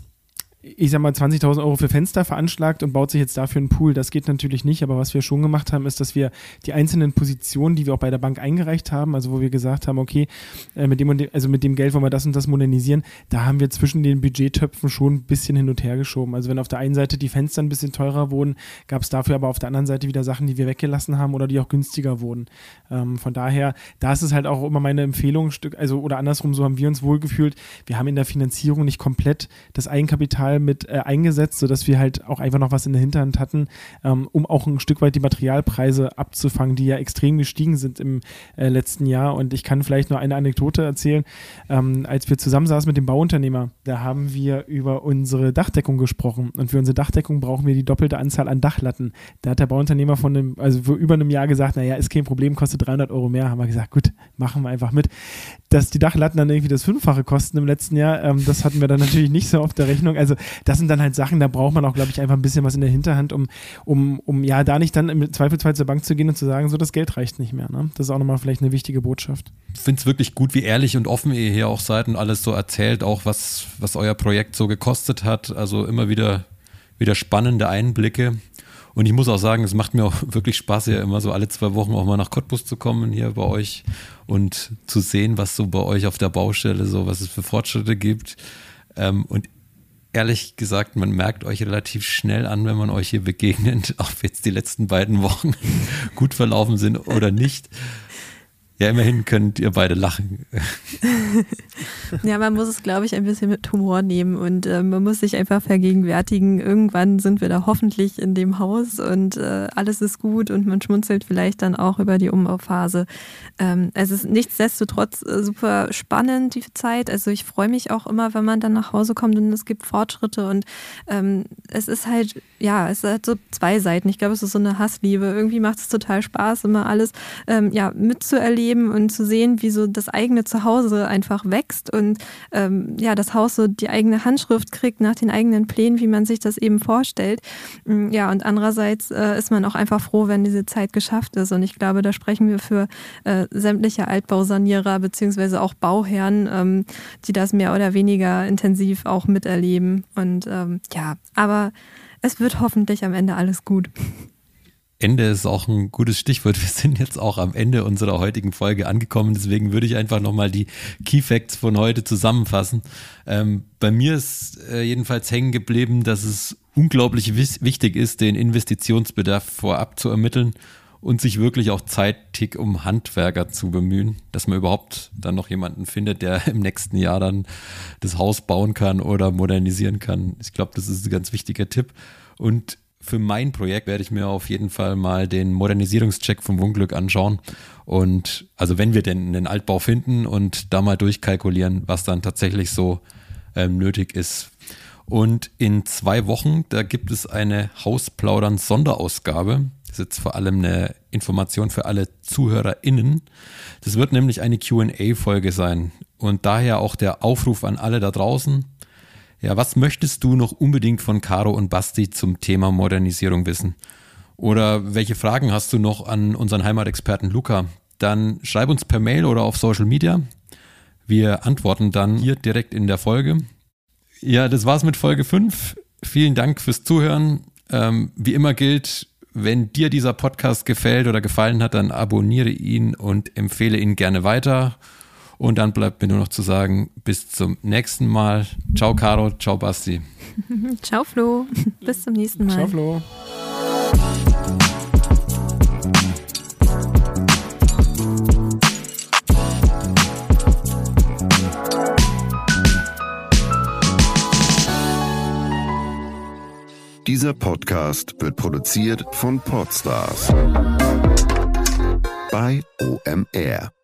[0.77, 3.95] ich sag mal, 20.000 Euro für Fenster veranschlagt und baut sich jetzt dafür einen Pool.
[3.95, 6.33] Das geht natürlich nicht, aber was wir schon gemacht haben, ist, dass wir
[6.65, 9.87] die einzelnen Positionen, die wir auch bei der Bank eingereicht haben, also wo wir gesagt
[9.87, 10.27] haben, okay,
[10.75, 13.05] äh, mit dem und dem, also mit dem Geld wollen wir das und das modernisieren,
[13.29, 16.35] da haben wir zwischen den Budgettöpfen schon ein bisschen hin und her geschoben.
[16.35, 18.57] Also wenn auf der einen Seite die Fenster ein bisschen teurer wurden,
[18.89, 21.47] gab es dafür aber auf der anderen Seite wieder Sachen, die wir weggelassen haben oder
[21.47, 22.47] die auch günstiger wurden.
[22.91, 26.65] Ähm, von daher, da ist es halt auch immer meine Empfehlung, also oder andersrum, so
[26.65, 27.55] haben wir uns wohlgefühlt.
[27.87, 32.27] Wir haben in der Finanzierung nicht komplett das Eigenkapital mit äh, eingesetzt, sodass wir halt
[32.27, 33.69] auch einfach noch was in der Hinterhand hatten,
[34.05, 38.21] ähm, um auch ein Stück weit die Materialpreise abzufangen, die ja extrem gestiegen sind im
[38.57, 39.35] äh, letzten Jahr.
[39.35, 41.25] Und ich kann vielleicht nur eine Anekdote erzählen.
[41.69, 46.51] Ähm, als wir zusammensaßen mit dem Bauunternehmer, da haben wir über unsere Dachdeckung gesprochen.
[46.57, 49.13] Und für unsere Dachdeckung brauchen wir die doppelte Anzahl an Dachlatten.
[49.43, 52.55] Da hat der Bauunternehmer von einem, also über einem Jahr gesagt, naja, ist kein Problem,
[52.55, 53.51] kostet 300 Euro mehr.
[53.51, 55.09] Haben wir gesagt, gut, machen wir einfach mit.
[55.69, 58.89] Dass die Dachlatten dann irgendwie das Fünffache kosten im letzten Jahr, ähm, das hatten wir
[58.89, 60.17] dann natürlich nicht so auf der Rechnung.
[60.17, 62.65] Also das sind dann halt Sachen, da braucht man auch, glaube ich, einfach ein bisschen
[62.65, 63.47] was in der Hinterhand, um,
[63.85, 66.69] um, um ja da nicht dann im Zweifelsfall zur Bank zu gehen und zu sagen,
[66.69, 67.71] so das Geld reicht nicht mehr.
[67.71, 67.91] Ne?
[67.95, 69.53] Das ist auch nochmal vielleicht eine wichtige Botschaft.
[69.75, 72.43] Ich finde es wirklich gut, wie ehrlich und offen ihr hier auch seid und alles
[72.43, 75.55] so erzählt, auch was, was euer Projekt so gekostet hat.
[75.55, 76.45] Also immer wieder,
[76.99, 78.37] wieder spannende Einblicke.
[78.97, 81.49] Und ich muss auch sagen, es macht mir auch wirklich Spaß, ja immer so alle
[81.49, 83.85] zwei Wochen auch mal nach Cottbus zu kommen hier bei euch
[84.27, 87.95] und zu sehen, was so bei euch auf der Baustelle so, was es für Fortschritte
[87.95, 88.39] gibt.
[88.97, 89.51] Ähm, und
[90.17, 94.47] ehrlich gesagt, man merkt euch relativ schnell an, wenn man euch hier begegnet, ob jetzt
[94.47, 95.53] die letzten beiden Wochen
[96.15, 97.69] gut verlaufen sind oder nicht.
[98.79, 100.45] Ja, immerhin könnt ihr beide lachen.
[102.23, 105.21] ja, man muss es, glaube ich, ein bisschen mit Humor nehmen und äh, man muss
[105.21, 110.19] sich einfach vergegenwärtigen, irgendwann sind wir da hoffentlich in dem Haus und äh, alles ist
[110.19, 113.07] gut und man schmunzelt vielleicht dann auch über die Umbauphase.
[113.59, 117.09] Ähm, es ist nichtsdestotrotz äh, super spannend, die Zeit.
[117.09, 119.87] Also ich freue mich auch immer, wenn man dann nach Hause kommt und es gibt
[119.87, 120.67] Fortschritte und
[121.07, 124.11] ähm, es ist halt, ja, es hat so zwei Seiten.
[124.11, 125.25] Ich glaube, es ist so eine Hassliebe.
[125.25, 127.13] Irgendwie macht es total Spaß, immer alles
[127.47, 132.19] ähm, ja, mitzuerleben erleben und zu sehen, wie so das eigene Zuhause einfach wächst und
[132.53, 136.25] ähm, ja, das Haus so die eigene Handschrift kriegt nach den eigenen Plänen, wie man
[136.27, 137.41] sich das eben vorstellt.
[137.85, 141.53] Mm, ja, und andererseits äh, ist man auch einfach froh, wenn diese Zeit geschafft ist.
[141.53, 142.89] Und ich glaube, da sprechen wir für
[143.25, 146.85] äh, sämtliche Altbausanierer beziehungsweise auch Bauherren, ähm,
[147.27, 150.05] die das mehr oder weniger intensiv auch miterleben.
[150.17, 151.73] Und ähm, ja, aber
[152.21, 153.91] es wird hoffentlich am Ende alles gut.
[154.99, 156.61] Ende ist auch ein gutes Stichwort.
[156.61, 159.35] Wir sind jetzt auch am Ende unserer heutigen Folge angekommen.
[159.35, 160.67] Deswegen würde ich einfach nochmal die
[161.05, 162.83] Key Facts von heute zusammenfassen.
[163.27, 169.45] Ähm, bei mir ist äh, jedenfalls hängen geblieben, dass es unglaublich wichtig ist, den Investitionsbedarf
[169.45, 170.55] vorab zu ermitteln
[171.01, 175.87] und sich wirklich auch zeitig um Handwerker zu bemühen, dass man überhaupt dann noch jemanden
[175.87, 177.47] findet, der im nächsten Jahr dann
[178.01, 180.37] das Haus bauen kann oder modernisieren kann.
[180.41, 181.93] Ich glaube, das ist ein ganz wichtiger Tipp.
[182.39, 186.93] Und für mein Projekt werde ich mir auf jeden Fall mal den Modernisierungscheck vom Wohnglück
[186.93, 187.39] anschauen.
[187.85, 192.71] Und also wenn wir denn einen Altbau finden und da mal durchkalkulieren, was dann tatsächlich
[192.71, 193.01] so
[193.55, 194.51] ähm, nötig ist.
[195.05, 199.71] Und in zwei Wochen, da gibt es eine Hausplaudern-Sonderausgabe.
[199.87, 203.23] Das ist jetzt vor allem eine Information für alle ZuhörerInnen.
[203.83, 205.93] Das wird nämlich eine QA-Folge sein.
[206.19, 208.65] Und daher auch der Aufruf an alle da draußen
[209.47, 213.77] ja, was möchtest du noch unbedingt von Caro und Basti zum Thema Modernisierung wissen?
[214.37, 217.67] Oder welche Fragen hast du noch an unseren Heimatexperten Luca?
[217.99, 220.21] Dann schreib uns per Mail oder auf Social Media.
[221.07, 223.39] Wir antworten dann hier direkt in der Folge.
[224.21, 225.77] Ja, das war's mit Folge 5.
[226.03, 227.45] Vielen Dank fürs Zuhören.
[227.71, 232.97] Ähm, wie immer gilt, wenn dir dieser Podcast gefällt oder gefallen hat, dann abonniere ihn
[232.97, 234.77] und empfehle ihn gerne weiter.
[235.39, 238.47] Und dann bleibt mir nur noch zu sagen, bis zum nächsten Mal.
[238.75, 239.31] Ciao, Caro.
[239.39, 240.01] Ciao, Basti.
[240.83, 241.47] Ciao, Flo.
[241.81, 242.55] Bis zum nächsten Mal.
[242.55, 243.03] Ciao, Flo.
[257.07, 260.33] Dieser Podcast wird produziert von Podstars
[262.33, 263.76] bei OMR.